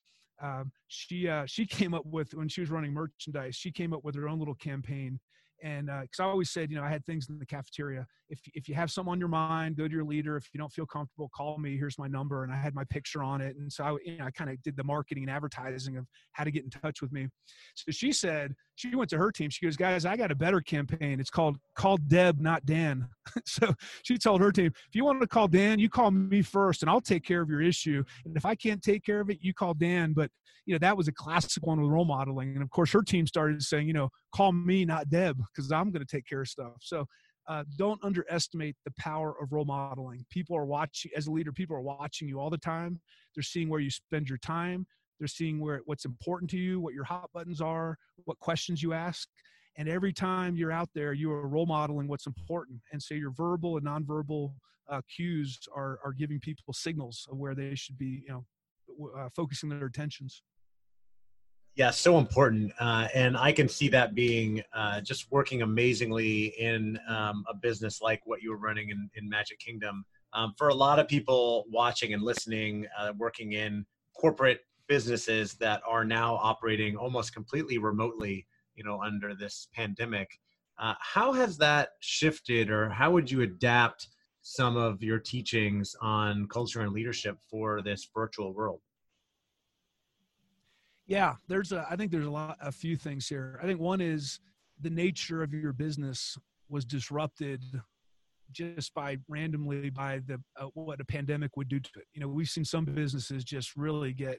um, 0.41 0.71
she 0.87 1.29
uh, 1.29 1.45
she 1.47 1.67
came 1.67 1.95
up 1.95 2.07
with 2.07 2.33
when 2.35 2.49
she 2.49 2.61
was 2.61 2.71
running 2.71 2.93
merchandise 2.93 3.57
she 3.57 3.71
came 3.71 3.93
up 3.93 4.05
with 4.05 4.15
her 4.15 4.29
own 4.29 4.39
little 4.39 4.55
campaign 4.55 5.19
and 5.63 5.87
because 5.87 6.21
uh, 6.21 6.25
I 6.25 6.27
always 6.27 6.51
said, 6.51 6.71
you 6.71 6.77
know, 6.77 6.85
I 6.85 6.89
had 6.89 7.05
things 7.05 7.29
in 7.29 7.39
the 7.39 7.47
cafeteria. 7.47 8.07
If 8.29 8.41
if 8.55 8.69
you 8.69 8.75
have 8.75 8.91
something 8.91 9.13
on 9.13 9.19
your 9.19 9.29
mind, 9.29 9.77
go 9.77 9.89
to 9.89 9.93
your 9.93 10.05
leader. 10.05 10.37
If 10.37 10.49
you 10.53 10.59
don't 10.59 10.73
feel 10.73 10.87
comfortable, 10.87 11.31
call 11.35 11.59
me. 11.59 11.77
Here's 11.77 11.99
my 11.99 12.07
number, 12.07 12.45
and 12.45 12.53
I 12.53 12.57
had 12.57 12.75
my 12.75 12.85
picture 12.85 13.23
on 13.23 13.41
it. 13.41 13.57
And 13.57 13.73
so 13.73 13.85
I, 13.85 13.97
you 14.05 14.19
know, 14.19 14.27
I 14.27 14.31
kind 14.31 14.51
of 14.51 14.63
did 14.63 14.77
the 14.77 14.85
marketing 14.85 15.25
and 15.25 15.31
advertising 15.31 15.97
of 15.97 16.07
how 16.33 16.45
to 16.45 16.51
get 16.51 16.65
in 16.65 16.71
touch 16.71 17.03
with 17.03 17.13
me. 17.13 17.29
So 17.75 17.91
she 17.91 18.13
said 18.13 18.55
she 18.79 18.95
went 18.95 19.11
to 19.11 19.19
her 19.19 19.33
team. 19.33 19.51
She 19.51 19.67
goes, 19.67 19.77
guys, 19.77 20.05
I 20.05 20.17
got 20.17 20.31
a 20.31 20.37
better 20.37 20.61
campaign. 20.61 21.19
It's 21.19 21.31
called 21.31 21.59
call 21.75 21.97
Deb, 21.97 22.41
not 22.41 22.65
Dan. 22.65 23.09
so 23.45 23.75
she 24.05 24.17
told 24.17 24.41
her 24.41 24.53
team, 24.53 24.67
if 24.67 24.95
you 24.95 25.05
want 25.05 25.21
to 25.21 25.27
call 25.27 25.49
Dan, 25.49 25.81
you 25.81 25.89
call 25.89 26.13
me 26.13 26.43
first, 26.43 26.83
and 26.83 26.91
I'll 26.91 27.01
take 27.01 27.25
care 27.25 27.41
of 27.41 27.51
your 27.51 27.61
issue. 27.61 28.05
And 28.25 28.37
if 28.37 28.47
I 28.47 28.55
can't 28.55 28.81
take 28.81 29.05
care 29.05 29.21
of 29.21 29.31
it, 29.31 29.39
you 29.41 29.53
call 29.53 29.75
Dan. 29.75 30.13
But 30.13 30.31
you 30.65 30.75
know 30.75 30.79
that 30.79 30.97
was 30.97 31.09
a 31.09 31.13
classic 31.13 31.67
one 31.67 31.81
with 31.81 31.91
role 31.91 32.05
modeling. 32.05 32.55
And 32.55 32.63
of 32.63 32.71
course, 32.71 32.93
her 32.93 33.03
team 33.03 33.27
started 33.27 33.63
saying, 33.63 33.89
you 33.89 33.95
know, 33.95 34.11
call 34.33 34.53
me, 34.53 34.85
not 34.85 35.11
Deb 35.11 35.37
because 35.53 35.73
I'm 35.73 35.91
going 35.91 36.07
to 36.07 36.17
take 36.17 36.27
care 36.27 36.43
of 36.43 36.49
stuff. 36.49 36.75
So 36.81 37.05
uh, 37.49 37.65
don't 37.77 38.03
underestimate 38.05 38.77
the 38.85 38.93
power 38.99 39.35
of 39.43 39.53
role 39.53 39.65
modeling. 39.65 40.25
People 40.31 40.57
are 40.57 40.67
watching, 40.67 41.11
as 41.17 41.27
a 41.27 41.33
leader, 41.33 41.51
people 41.51 41.75
are 41.75 41.81
watching 41.81 42.29
you 42.29 42.39
all 42.39 42.51
the 42.51 42.59
time. 42.59 43.01
They're 43.35 43.43
seeing 43.43 43.69
where 43.69 43.81
you 43.81 43.91
spend 43.91 44.29
your 44.29 44.39
time. 44.39 44.87
They're 45.19 45.29
seeing 45.29 45.61
where 45.61 45.81
what's 45.85 46.05
important 46.05 46.51
to 46.51 46.59
you, 46.59 46.81
what 46.81 46.95
your 46.95 47.05
hot 47.05 47.31
buttons 47.33 47.61
are, 47.61 47.99
what 48.25 48.39
questions 48.39 48.83
you 48.83 48.93
ask. 48.93 49.29
And 49.77 49.89
every 49.89 50.13
time 50.13 50.57
you're 50.57 50.73
out 50.73 50.89
there, 50.95 51.13
you 51.13 51.31
are 51.31 51.47
role 51.47 51.67
modeling 51.67 52.09
what's 52.09 52.27
important. 52.27 52.81
And 52.93 53.03
so 53.03 53.15
your 53.15 53.31
verbal 53.31 53.77
and 53.77 53.87
nonverbal 53.87 54.53
uh, 54.89 55.01
cues 55.15 55.61
are, 55.75 56.01
are 56.05 56.13
giving 56.13 56.41
people 56.41 56.75
signals 56.75 57.27
of 57.31 57.39
where 57.39 57.55
they 57.55 57.75
should 57.75 57.99
be, 57.99 58.25
you 58.27 58.31
know, 58.31 58.45
uh, 59.17 59.29
focusing 59.35 59.69
their 59.69 59.87
attentions. 59.87 60.43
Yeah, 61.77 61.91
so 61.91 62.19
important. 62.19 62.73
Uh, 62.81 63.07
and 63.15 63.37
I 63.37 63.53
can 63.53 63.69
see 63.69 63.87
that 63.91 64.17
being 64.17 64.63
uh, 64.73 65.01
just 65.01 65.31
working 65.31 65.63
amazingly 65.63 66.47
in 66.59 66.99
um, 67.09 67.45
a 67.49 67.55
business 67.55 68.03
like 68.03 68.21
what 68.25 68.43
you 68.43 68.51
were 68.51 68.57
running 68.57 68.91
in, 68.91 69.09
in 69.15 69.29
Magic 69.29 69.61
Kingdom. 69.61 70.05
Um, 70.33 70.55
for 70.59 70.69
a 70.69 70.75
lot 70.75 70.99
of 70.99 71.07
people 71.07 71.67
watching 71.71 72.15
and 72.15 72.23
listening, 72.23 72.87
uh, 72.99 73.13
working 73.17 73.53
in 73.53 73.87
corporate 74.13 74.63
businesses 74.89 75.55
that 75.55 75.83
are 75.87 76.05
now 76.05 76.37
operating 76.37 76.97
almost 76.97 77.35
completely 77.35 77.79
remotely, 77.79 78.47
you 78.75 78.85
know, 78.85 79.03
under 79.03 79.35
this 79.35 79.69
pandemic, 79.75 80.29
uh, 80.79 80.95
how 81.01 81.33
has 81.33 81.57
that 81.59 81.91
shifted 82.01 82.71
or 82.71 82.89
how 82.89 83.11
would 83.11 83.31
you 83.31 83.43
adapt 83.43 84.09
some 84.43 84.77
of 84.77 85.03
your 85.03 85.19
teachings 85.19 85.95
on 86.01 86.47
culture 86.49 86.81
and 86.81 86.93
leadership 86.93 87.39
for 87.51 87.83
this 87.83 88.09
virtual 88.15 88.55
world? 88.55 88.81
Yeah, 91.07 91.35
there's 91.49 91.73
a. 91.73 91.87
I 91.91 91.97
think 91.97 92.13
there's 92.13 92.27
a 92.27 92.31
lot, 92.31 92.59
a 92.61 92.71
few 92.71 92.95
things 92.95 93.27
here. 93.27 93.59
I 93.63 93.67
think 93.67 93.81
one 93.81 94.03
is 94.03 94.41
the 94.81 94.91
nature 94.91 95.43
of 95.43 95.55
your 95.55 95.73
business 95.73 96.37
was 96.69 96.85
disrupted 96.85 97.63
just 98.53 98.93
by 98.95 99.17
randomly 99.27 99.91
by 99.91 100.21
the 100.27 100.41
uh, 100.61 100.67
what 100.75 101.01
a 101.01 101.05
pandemic 101.05 101.57
would 101.57 101.69
do 101.69 101.81
to 101.81 101.91
it. 101.97 102.07
You 102.13 102.21
know, 102.21 102.29
we've 102.29 102.49
seen 102.49 102.65
some 102.65 102.85
businesses 102.85 103.43
just 103.43 103.75
really 103.75 104.13
get 104.13 104.39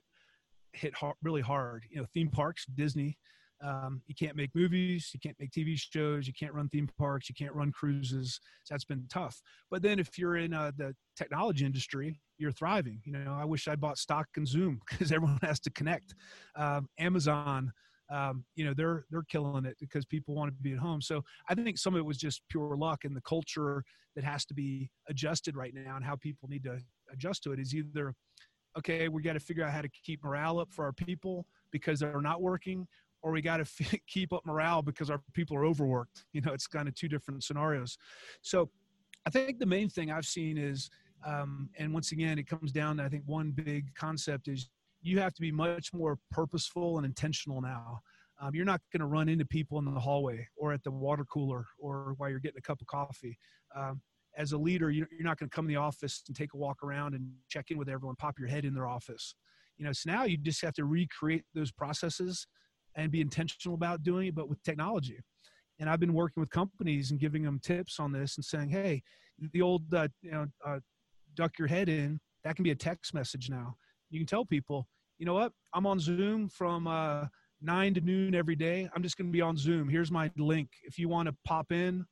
hit 0.73 0.93
hard, 0.93 1.15
really 1.23 1.41
hard. 1.41 1.85
You 1.89 2.01
know, 2.01 2.05
theme 2.13 2.29
parks, 2.29 2.65
Disney. 2.65 3.17
Um, 3.61 4.01
you 4.07 4.15
can't 4.15 4.37
make 4.37 4.51
movies, 4.55 5.11
you 5.13 5.19
can't 5.19 5.35
make 5.37 5.51
TV 5.51 5.77
shows, 5.77 6.25
you 6.25 6.33
can't 6.33 6.53
run 6.53 6.69
theme 6.69 6.89
parks, 6.97 7.27
you 7.27 7.35
can't 7.35 7.53
run 7.53 7.73
cruises. 7.73 8.39
So 8.63 8.73
that's 8.73 8.85
been 8.85 9.05
tough. 9.09 9.41
But 9.69 9.81
then 9.81 9.99
if 9.99 10.17
you're 10.17 10.37
in 10.37 10.53
uh, 10.53 10.71
the 10.77 10.95
technology 11.17 11.65
industry, 11.65 12.21
you're 12.37 12.53
thriving. 12.53 13.01
You 13.03 13.11
know, 13.11 13.37
I 13.37 13.43
wish 13.43 13.67
I 13.67 13.75
bought 13.75 13.97
stock 13.97 14.27
in 14.37 14.45
Zoom 14.45 14.79
because 14.89 15.11
everyone 15.11 15.39
has 15.41 15.59
to 15.61 15.71
connect. 15.71 16.15
Um, 16.55 16.87
Amazon, 16.97 17.73
um, 18.09 18.45
you 18.55 18.65
know, 18.65 18.73
they're 18.73 19.05
they're 19.11 19.23
killing 19.23 19.65
it 19.65 19.75
because 19.79 20.05
people 20.05 20.35
want 20.35 20.55
to 20.55 20.63
be 20.63 20.73
at 20.73 20.79
home. 20.79 21.01
So 21.01 21.23
I 21.49 21.55
think 21.55 21.77
some 21.77 21.93
of 21.93 21.99
it 21.99 22.05
was 22.05 22.17
just 22.17 22.41
pure 22.49 22.75
luck 22.77 23.03
and 23.03 23.15
the 23.15 23.21
culture 23.21 23.83
that 24.15 24.23
has 24.23 24.45
to 24.45 24.53
be 24.53 24.89
adjusted 25.09 25.55
right 25.55 25.73
now 25.73 25.95
and 25.95 26.03
how 26.03 26.15
people 26.15 26.49
need 26.49 26.63
to 26.63 26.79
adjust 27.11 27.43
to 27.43 27.51
it 27.51 27.59
is 27.59 27.75
either 27.75 28.13
okay, 28.77 29.07
we 29.07 29.21
got 29.21 29.33
to 29.33 29.39
figure 29.39 29.63
out 29.63 29.71
how 29.71 29.81
to 29.81 29.89
keep 29.89 30.23
morale 30.23 30.59
up 30.59 30.71
for 30.71 30.85
our 30.85 30.93
people 30.93 31.45
because 31.71 31.99
they're 31.99 32.21
not 32.21 32.41
working, 32.41 32.87
or 33.21 33.31
we 33.31 33.41
got 33.41 33.57
to 33.57 33.61
f- 33.63 33.95
keep 34.07 34.33
up 34.33 34.45
morale 34.45 34.81
because 34.81 35.09
our 35.09 35.21
people 35.33 35.55
are 35.57 35.65
overworked. 35.65 36.25
You 36.33 36.41
know, 36.41 36.53
it's 36.53 36.67
kind 36.67 36.87
of 36.87 36.95
two 36.95 37.07
different 37.07 37.43
scenarios. 37.43 37.97
So 38.41 38.69
I 39.25 39.29
think 39.29 39.59
the 39.59 39.65
main 39.65 39.89
thing 39.89 40.11
I've 40.11 40.25
seen 40.25 40.57
is, 40.57 40.89
um, 41.25 41.69
and 41.77 41.93
once 41.93 42.11
again, 42.11 42.39
it 42.39 42.47
comes 42.47 42.71
down 42.71 42.97
to 42.97 43.03
I 43.03 43.09
think 43.09 43.23
one 43.25 43.51
big 43.51 43.93
concept 43.95 44.47
is 44.47 44.69
you 45.01 45.19
have 45.19 45.33
to 45.33 45.41
be 45.41 45.51
much 45.51 45.93
more 45.93 46.17
purposeful 46.31 46.97
and 46.97 47.05
intentional 47.05 47.61
now. 47.61 48.01
Um, 48.41 48.55
you're 48.55 48.65
not 48.65 48.81
going 48.93 49.01
to 49.01 49.05
run 49.05 49.27
into 49.27 49.45
people 49.45 49.79
in 49.79 49.85
the 49.85 49.99
hallway 49.99 50.47
or 50.55 50.71
at 50.71 50.83
the 50.83 50.91
water 50.91 51.25
cooler 51.25 51.65
or 51.77 52.13
while 52.17 52.29
you're 52.29 52.39
getting 52.39 52.57
a 52.57 52.61
cup 52.61 52.79
of 52.79 52.87
coffee. 52.87 53.37
Um, 53.75 54.01
as 54.39 54.53
a 54.53 54.57
leader, 54.57 54.89
you're 54.89 55.07
not 55.19 55.37
going 55.37 55.49
to 55.49 55.55
come 55.55 55.65
in 55.65 55.73
the 55.73 55.79
office 55.79 56.23
and 56.27 56.35
take 56.35 56.53
a 56.53 56.57
walk 56.57 56.81
around 56.81 57.13
and 57.13 57.29
check 57.49 57.71
in 57.71 57.77
with 57.77 57.89
everyone, 57.89 58.15
pop 58.15 58.39
your 58.39 58.47
head 58.47 58.63
in 58.63 58.73
their 58.73 58.87
office. 58.87 59.35
You 59.77 59.85
know, 59.85 59.91
so 59.91 60.09
now 60.09 60.23
you 60.23 60.37
just 60.37 60.61
have 60.61 60.73
to 60.75 60.85
recreate 60.85 61.43
those 61.53 61.71
processes 61.71 62.47
and 62.95 63.11
be 63.11 63.19
intentional 63.19 63.75
about 63.75 64.01
doing 64.01 64.29
it, 64.29 64.35
but 64.35 64.49
with 64.49 64.63
technology. 64.63 65.19
And 65.77 65.89
I've 65.89 65.99
been 65.99 66.13
working 66.13 66.39
with 66.39 66.49
companies 66.49 67.11
and 67.11 67.19
giving 67.19 67.43
them 67.43 67.59
tips 67.61 67.99
on 67.99 68.13
this 68.13 68.37
and 68.37 68.45
saying, 68.45 68.69
hey, 68.69 69.03
the 69.53 69.61
old, 69.61 69.93
uh, 69.93 70.07
you 70.21 70.31
know, 70.31 70.47
uh, 70.65 70.79
duck 71.35 71.59
your 71.59 71.67
head 71.67 71.89
in, 71.89 72.19
that 72.45 72.55
can 72.55 72.63
be 72.63 72.71
a 72.71 72.75
text 72.75 73.13
message 73.13 73.49
now. 73.49 73.75
You 74.09 74.21
can 74.21 74.27
tell 74.27 74.45
people, 74.45 74.87
you 75.17 75.25
know 75.25 75.33
what, 75.33 75.51
I'm 75.73 75.85
on 75.85 75.99
Zoom 75.99 76.47
from 76.47 76.87
uh, 76.87 77.25
nine 77.61 77.93
to 77.93 78.01
noon 78.01 78.35
every 78.35 78.55
day. 78.55 78.89
I'm 78.95 79.03
just 79.03 79.17
going 79.17 79.27
to 79.27 79.33
be 79.33 79.41
on 79.41 79.57
Zoom. 79.57 79.89
Here's 79.89 80.11
my 80.11 80.31
link. 80.37 80.69
If 80.83 80.97
you 80.97 81.09
want 81.09 81.27
to 81.27 81.35
pop 81.45 81.73
in, 81.73 82.05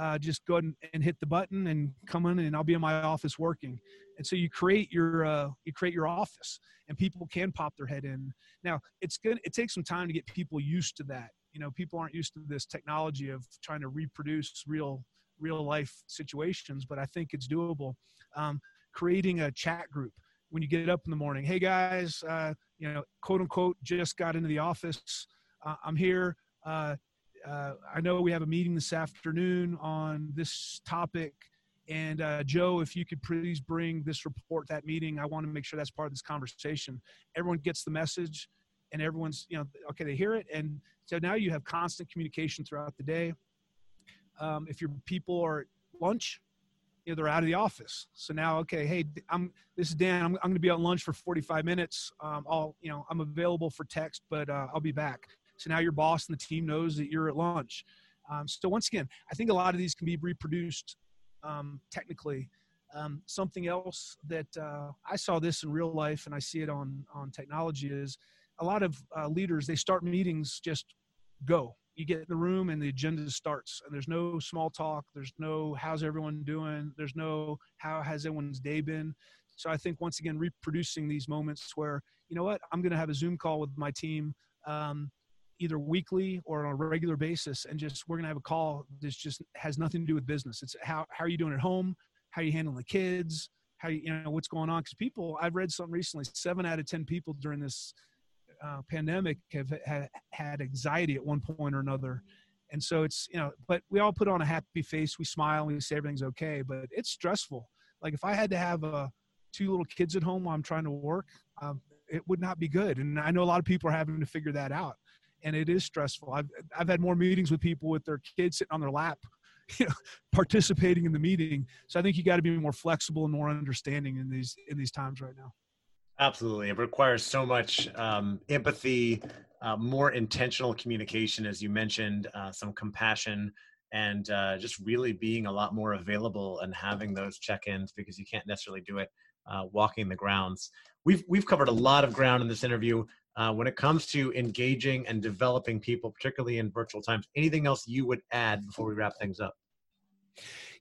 uh, 0.00 0.18
just 0.18 0.46
go 0.46 0.54
ahead 0.54 0.72
and, 0.94 1.04
hit 1.04 1.20
the 1.20 1.26
button 1.26 1.66
and 1.66 1.92
come 2.06 2.24
in 2.26 2.38
and 2.38 2.56
I'll 2.56 2.64
be 2.64 2.72
in 2.72 2.80
my 2.80 2.94
office 3.02 3.38
working. 3.38 3.78
And 4.16 4.26
so 4.26 4.34
you 4.34 4.48
create 4.48 4.90
your 4.90 5.24
uh, 5.24 5.48
you 5.64 5.72
create 5.72 5.94
your 5.94 6.08
office 6.08 6.58
and 6.88 6.96
people 6.96 7.28
can 7.30 7.52
pop 7.52 7.74
their 7.76 7.86
head 7.86 8.04
in. 8.04 8.32
Now 8.64 8.80
it's 9.02 9.18
good. 9.18 9.38
It 9.44 9.52
takes 9.52 9.74
some 9.74 9.84
time 9.84 10.06
to 10.06 10.14
get 10.14 10.26
people 10.26 10.58
used 10.58 10.96
to 10.96 11.04
that. 11.04 11.30
You 11.52 11.60
know, 11.60 11.70
people 11.72 11.98
aren't 11.98 12.14
used 12.14 12.32
to 12.34 12.40
this 12.46 12.64
technology 12.64 13.28
of 13.28 13.44
trying 13.62 13.80
to 13.82 13.88
reproduce 13.88 14.64
real 14.66 15.04
real 15.38 15.62
life 15.62 15.94
situations, 16.06 16.86
but 16.86 16.98
I 16.98 17.04
think 17.06 17.30
it's 17.32 17.46
doable. 17.46 17.94
Um, 18.36 18.60
creating 18.94 19.40
a 19.40 19.52
chat 19.52 19.90
group 19.90 20.12
when 20.48 20.62
you 20.62 20.68
get 20.68 20.88
up 20.88 21.02
in 21.04 21.10
the 21.10 21.16
morning. 21.16 21.44
Hey 21.44 21.58
guys, 21.58 22.22
uh, 22.26 22.54
you 22.78 22.90
know, 22.92 23.02
quote 23.20 23.42
unquote, 23.42 23.76
just 23.82 24.16
got 24.16 24.34
into 24.34 24.48
the 24.48 24.58
office. 24.58 25.26
Uh, 25.64 25.74
I'm 25.84 25.96
here. 25.96 26.36
Uh, 27.46 27.72
I 27.94 28.00
know 28.00 28.20
we 28.20 28.32
have 28.32 28.42
a 28.42 28.46
meeting 28.46 28.74
this 28.74 28.92
afternoon 28.92 29.78
on 29.80 30.30
this 30.34 30.80
topic. 30.86 31.34
And 31.88 32.20
uh, 32.20 32.44
Joe, 32.44 32.80
if 32.80 32.94
you 32.94 33.04
could 33.04 33.22
please 33.22 33.60
bring 33.60 34.02
this 34.02 34.24
report, 34.24 34.68
that 34.68 34.84
meeting, 34.86 35.18
I 35.18 35.26
want 35.26 35.46
to 35.46 35.52
make 35.52 35.64
sure 35.64 35.76
that's 35.76 35.90
part 35.90 36.06
of 36.06 36.12
this 36.12 36.22
conversation. 36.22 37.00
Everyone 37.36 37.58
gets 37.58 37.82
the 37.82 37.90
message 37.90 38.48
and 38.92 39.02
everyone's, 39.02 39.46
you 39.48 39.58
know, 39.58 39.66
okay, 39.90 40.04
they 40.04 40.14
hear 40.14 40.34
it. 40.34 40.46
And 40.52 40.80
so 41.06 41.18
now 41.18 41.34
you 41.34 41.50
have 41.50 41.64
constant 41.64 42.10
communication 42.10 42.64
throughout 42.64 42.96
the 42.96 43.02
day. 43.02 43.32
Um, 44.38 44.66
if 44.68 44.80
your 44.80 44.90
people 45.06 45.40
are 45.40 45.60
at 45.60 45.66
lunch, 46.00 46.40
you 47.04 47.12
know, 47.12 47.16
they're 47.16 47.28
out 47.28 47.42
of 47.42 47.46
the 47.46 47.54
office. 47.54 48.06
So 48.12 48.32
now, 48.34 48.58
okay, 48.58 48.86
hey, 48.86 49.04
I'm, 49.28 49.52
this 49.76 49.88
is 49.88 49.94
Dan. 49.94 50.24
I'm, 50.24 50.34
I'm 50.36 50.50
going 50.50 50.54
to 50.54 50.60
be 50.60 50.70
on 50.70 50.82
lunch 50.82 51.02
for 51.02 51.12
45 51.12 51.64
minutes. 51.64 52.12
Um, 52.20 52.44
I'll, 52.48 52.76
you 52.80 52.90
know, 52.90 53.06
I'm 53.10 53.20
available 53.20 53.70
for 53.70 53.84
text, 53.84 54.22
but 54.30 54.48
uh, 54.48 54.68
I'll 54.72 54.80
be 54.80 54.92
back. 54.92 55.26
So 55.60 55.68
now 55.68 55.78
your 55.78 55.92
boss 55.92 56.26
and 56.26 56.34
the 56.34 56.42
team 56.42 56.64
knows 56.64 56.96
that 56.96 57.10
you're 57.10 57.28
at 57.28 57.36
lunch. 57.36 57.84
Um, 58.32 58.48
so 58.48 58.68
once 58.68 58.88
again, 58.88 59.06
I 59.30 59.34
think 59.34 59.50
a 59.50 59.54
lot 59.54 59.74
of 59.74 59.78
these 59.78 59.94
can 59.94 60.06
be 60.06 60.16
reproduced 60.16 60.96
um, 61.42 61.80
technically. 61.92 62.48
Um, 62.94 63.20
something 63.26 63.66
else 63.66 64.16
that 64.26 64.46
uh, 64.58 64.88
I 65.08 65.16
saw 65.16 65.38
this 65.38 65.62
in 65.62 65.70
real 65.70 65.92
life 65.92 66.24
and 66.24 66.34
I 66.34 66.38
see 66.38 66.60
it 66.60 66.70
on 66.70 67.04
on 67.14 67.30
technology 67.30 67.88
is 67.88 68.18
a 68.58 68.64
lot 68.64 68.82
of 68.82 69.00
uh, 69.16 69.28
leaders 69.28 69.66
they 69.66 69.76
start 69.76 70.02
meetings 70.02 70.60
just 70.64 70.86
go. 71.44 71.76
You 71.94 72.06
get 72.06 72.18
in 72.18 72.26
the 72.28 72.36
room 72.36 72.70
and 72.70 72.80
the 72.80 72.88
agenda 72.88 73.30
starts 73.30 73.82
and 73.84 73.94
there's 73.94 74.08
no 74.08 74.38
small 74.38 74.70
talk. 74.70 75.04
There's 75.14 75.32
no 75.38 75.74
how's 75.74 76.02
everyone 76.02 76.42
doing. 76.44 76.92
There's 76.96 77.14
no 77.14 77.58
how 77.76 78.00
has 78.00 78.24
everyone's 78.24 78.60
day 78.60 78.80
been. 78.80 79.14
So 79.56 79.68
I 79.68 79.76
think 79.76 80.00
once 80.00 80.20
again 80.20 80.38
reproducing 80.38 81.06
these 81.06 81.28
moments 81.28 81.72
where 81.76 82.02
you 82.30 82.36
know 82.36 82.44
what 82.44 82.62
I'm 82.72 82.80
going 82.80 82.92
to 82.92 82.96
have 82.96 83.10
a 83.10 83.14
Zoom 83.14 83.36
call 83.36 83.60
with 83.60 83.70
my 83.76 83.90
team. 83.90 84.34
Um, 84.66 85.10
either 85.60 85.78
weekly 85.78 86.40
or 86.44 86.66
on 86.66 86.72
a 86.72 86.74
regular 86.74 87.16
basis 87.16 87.66
and 87.66 87.78
just 87.78 88.08
we're 88.08 88.16
going 88.16 88.24
to 88.24 88.28
have 88.28 88.36
a 88.36 88.40
call 88.40 88.86
that 89.00 89.10
just 89.10 89.42
has 89.54 89.78
nothing 89.78 90.00
to 90.00 90.06
do 90.06 90.14
with 90.14 90.26
business. 90.26 90.62
It's 90.62 90.74
how, 90.82 91.04
how 91.10 91.24
are 91.26 91.28
you 91.28 91.36
doing 91.36 91.52
at 91.52 91.60
home? 91.60 91.94
How 92.30 92.40
are 92.40 92.44
you 92.44 92.52
handling 92.52 92.78
the 92.78 92.84
kids? 92.84 93.50
How 93.76 93.90
you, 93.90 94.00
you 94.04 94.12
know 94.12 94.30
what's 94.30 94.48
going 94.48 94.70
on? 94.70 94.80
Because 94.80 94.94
people 94.94 95.38
i've 95.40 95.54
read 95.54 95.70
something 95.70 95.92
recently 95.92 96.24
seven 96.34 96.66
out 96.66 96.78
of 96.78 96.86
ten 96.86 97.04
people 97.04 97.36
during 97.40 97.60
this 97.60 97.94
uh, 98.64 98.80
pandemic 98.90 99.38
have 99.52 99.72
had, 99.86 100.08
had 100.32 100.60
anxiety 100.60 101.14
at 101.14 101.24
one 101.24 101.40
point 101.40 101.74
or 101.74 101.80
another. 101.80 102.22
And 102.72 102.82
so 102.82 103.02
it's 103.04 103.28
you 103.30 103.38
know 103.38 103.52
but 103.68 103.82
we 103.90 104.00
all 104.00 104.12
put 104.12 104.28
on 104.28 104.40
a 104.40 104.46
happy 104.46 104.82
face. 104.82 105.18
We 105.18 105.24
smile. 105.24 105.64
And 105.64 105.74
we 105.74 105.80
say 105.80 105.96
everything's 105.96 106.22
okay 106.22 106.62
but 106.62 106.86
it's 106.90 107.10
stressful. 107.10 107.68
Like 108.02 108.14
if 108.14 108.24
i 108.24 108.32
had 108.32 108.50
to 108.50 108.58
have 108.58 108.82
uh, 108.82 109.08
two 109.52 109.70
little 109.70 109.84
kids 109.84 110.16
at 110.16 110.22
home 110.22 110.44
while 110.44 110.54
i'm 110.54 110.62
trying 110.62 110.84
to 110.84 110.90
work 110.90 111.26
um, 111.60 111.82
it 112.08 112.22
would 112.26 112.40
not 112.40 112.58
be 112.58 112.68
good. 112.68 112.98
And 112.98 113.20
i 113.20 113.30
know 113.30 113.42
a 113.42 113.50
lot 113.52 113.58
of 113.58 113.66
people 113.66 113.90
are 113.90 113.92
having 113.92 114.20
to 114.20 114.26
figure 114.26 114.52
that 114.52 114.72
out 114.72 114.96
and 115.42 115.56
it 115.56 115.68
is 115.68 115.84
stressful. 115.84 116.32
I've 116.32 116.48
I've 116.78 116.88
had 116.88 117.00
more 117.00 117.16
meetings 117.16 117.50
with 117.50 117.60
people 117.60 117.88
with 117.88 118.04
their 118.04 118.20
kids 118.36 118.58
sitting 118.58 118.72
on 118.72 118.80
their 118.80 118.90
lap, 118.90 119.18
you 119.78 119.86
know, 119.86 119.94
participating 120.32 121.04
in 121.04 121.12
the 121.12 121.18
meeting. 121.18 121.66
So 121.88 121.98
I 121.98 122.02
think 122.02 122.16
you 122.16 122.24
got 122.24 122.36
to 122.36 122.42
be 122.42 122.56
more 122.58 122.72
flexible 122.72 123.24
and 123.24 123.32
more 123.32 123.48
understanding 123.48 124.16
in 124.16 124.28
these 124.30 124.56
in 124.68 124.76
these 124.76 124.90
times 124.90 125.20
right 125.20 125.34
now. 125.36 125.52
Absolutely, 126.18 126.68
it 126.68 126.78
requires 126.78 127.24
so 127.24 127.46
much 127.46 127.88
um, 127.94 128.40
empathy, 128.50 129.22
uh, 129.62 129.76
more 129.76 130.12
intentional 130.12 130.74
communication, 130.74 131.46
as 131.46 131.62
you 131.62 131.70
mentioned, 131.70 132.28
uh, 132.34 132.52
some 132.52 132.74
compassion, 132.74 133.50
and 133.92 134.28
uh, 134.30 134.58
just 134.58 134.78
really 134.80 135.12
being 135.12 135.46
a 135.46 135.52
lot 135.52 135.74
more 135.74 135.94
available 135.94 136.60
and 136.60 136.74
having 136.74 137.14
those 137.14 137.38
check-ins 137.38 137.92
because 137.92 138.18
you 138.18 138.26
can't 138.30 138.46
necessarily 138.46 138.82
do 138.82 138.98
it 138.98 139.08
uh, 139.50 139.64
walking 139.72 140.08
the 140.08 140.16
grounds. 140.16 140.70
We've 141.04 141.24
we've 141.28 141.46
covered 141.46 141.68
a 141.68 141.72
lot 141.72 142.04
of 142.04 142.12
ground 142.12 142.42
in 142.42 142.48
this 142.48 142.64
interview 142.64 143.04
uh, 143.36 143.52
when 143.52 143.66
it 143.66 143.76
comes 143.76 144.06
to 144.06 144.32
engaging 144.34 145.06
and 145.06 145.22
developing 145.22 145.80
people, 145.80 146.10
particularly 146.10 146.58
in 146.58 146.70
virtual 146.70 147.00
times. 147.02 147.26
Anything 147.36 147.66
else 147.66 147.86
you 147.86 148.06
would 148.06 148.20
add 148.32 148.66
before 148.66 148.86
we 148.86 148.94
wrap 148.94 149.14
things 149.20 149.40
up? 149.40 149.54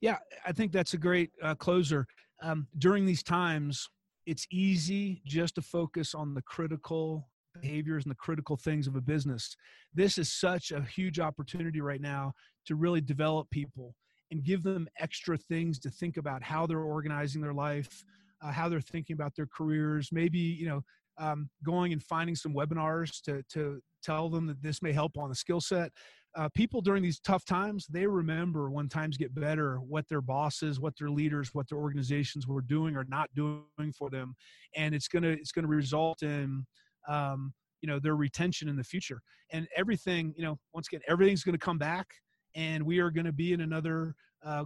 Yeah, 0.02 0.18
I 0.46 0.52
think 0.52 0.72
that's 0.72 0.94
a 0.94 0.98
great 0.98 1.32
uh, 1.44 1.56
closer. 1.56 2.08
Um, 2.42 2.68
during 2.78 3.06
these 3.06 3.24
times, 3.24 3.90
it's 4.26 4.48
easy 4.52 5.22
just 5.26 5.56
to 5.56 5.62
focus 5.62 6.16
on 6.16 6.34
the 6.34 6.42
critical 6.44 7.28
behaviors 7.62 8.06
and 8.06 8.12
the 8.12 8.16
critical 8.16 8.56
things 8.56 8.88
of 8.88 8.96
a 8.96 9.02
business. 9.02 9.56
This 9.94 10.18
is 10.18 10.32
such 10.32 10.72
a 10.72 10.82
huge 10.84 11.20
opportunity 11.20 11.82
right 11.82 12.02
now 12.02 12.34
to 12.68 12.76
really 12.76 13.02
develop 13.02 13.50
people 13.50 13.96
and 14.32 14.44
give 14.44 14.64
them 14.64 14.88
extra 15.00 15.38
things 15.38 15.80
to 15.80 15.90
think 15.90 16.18
about 16.18 16.44
how 16.44 16.68
they're 16.68 16.82
organizing 16.82 17.42
their 17.42 17.54
life, 17.54 18.06
uh, 18.42 18.52
how 18.52 18.70
they're 18.70 18.80
thinking 18.80 19.16
about 19.16 19.36
their 19.36 19.48
careers, 19.48 20.10
maybe, 20.12 20.40
you 20.40 20.68
know, 20.68 20.82
um, 21.20 21.50
going 21.64 21.94
and 21.94 22.02
finding 22.02 22.36
some 22.36 22.54
webinars 22.54 23.22
to, 23.22 23.44
to 23.50 23.82
tell 24.02 24.30
them 24.30 24.48
that 24.48 24.62
this 24.62 24.82
may 24.82 24.92
help 24.92 25.18
on 25.18 25.30
the 25.30 25.36
skill 25.36 25.62
set. 25.62 25.92
Uh, 26.36 26.48
people 26.54 26.80
during 26.80 27.02
these 27.02 27.20
tough 27.20 27.44
times, 27.44 27.88
they 27.88 28.06
remember 28.06 28.70
when 28.70 28.88
times 28.88 29.18
get 29.18 29.34
better, 29.34 29.78
what 29.78 30.08
their 30.08 30.22
bosses, 30.22 30.80
what 30.80 30.94
their 30.98 31.10
leaders, 31.10 31.50
what 31.54 31.68
their 31.68 31.80
organizations 31.80 32.48
were 32.48 32.62
doing 32.62 32.96
or 32.96 33.04
not 33.10 33.30
doing 33.36 33.92
for 33.98 34.10
them, 34.10 34.36
and 34.76 34.94
it's 34.94 35.08
gonna 35.08 35.30
it's 35.30 35.52
gonna 35.52 35.68
result 35.68 36.22
in 36.22 36.66
um, 37.08 37.52
you 37.82 37.88
know 37.88 38.00
their 38.00 38.16
retention 38.16 38.70
in 38.70 38.76
the 38.76 38.84
future. 38.84 39.22
And 39.52 39.68
everything, 39.76 40.34
you 40.38 40.44
know, 40.44 40.60
once 40.72 40.88
again, 40.88 41.02
everything's 41.08 41.44
gonna 41.44 41.58
come 41.58 41.80
back 41.80 42.08
and 42.56 42.84
we 42.84 43.00
are 43.00 43.12
to 43.26 43.32
be 43.32 43.54
in 43.54 43.62
another 43.62 44.16
uh, 44.46 44.66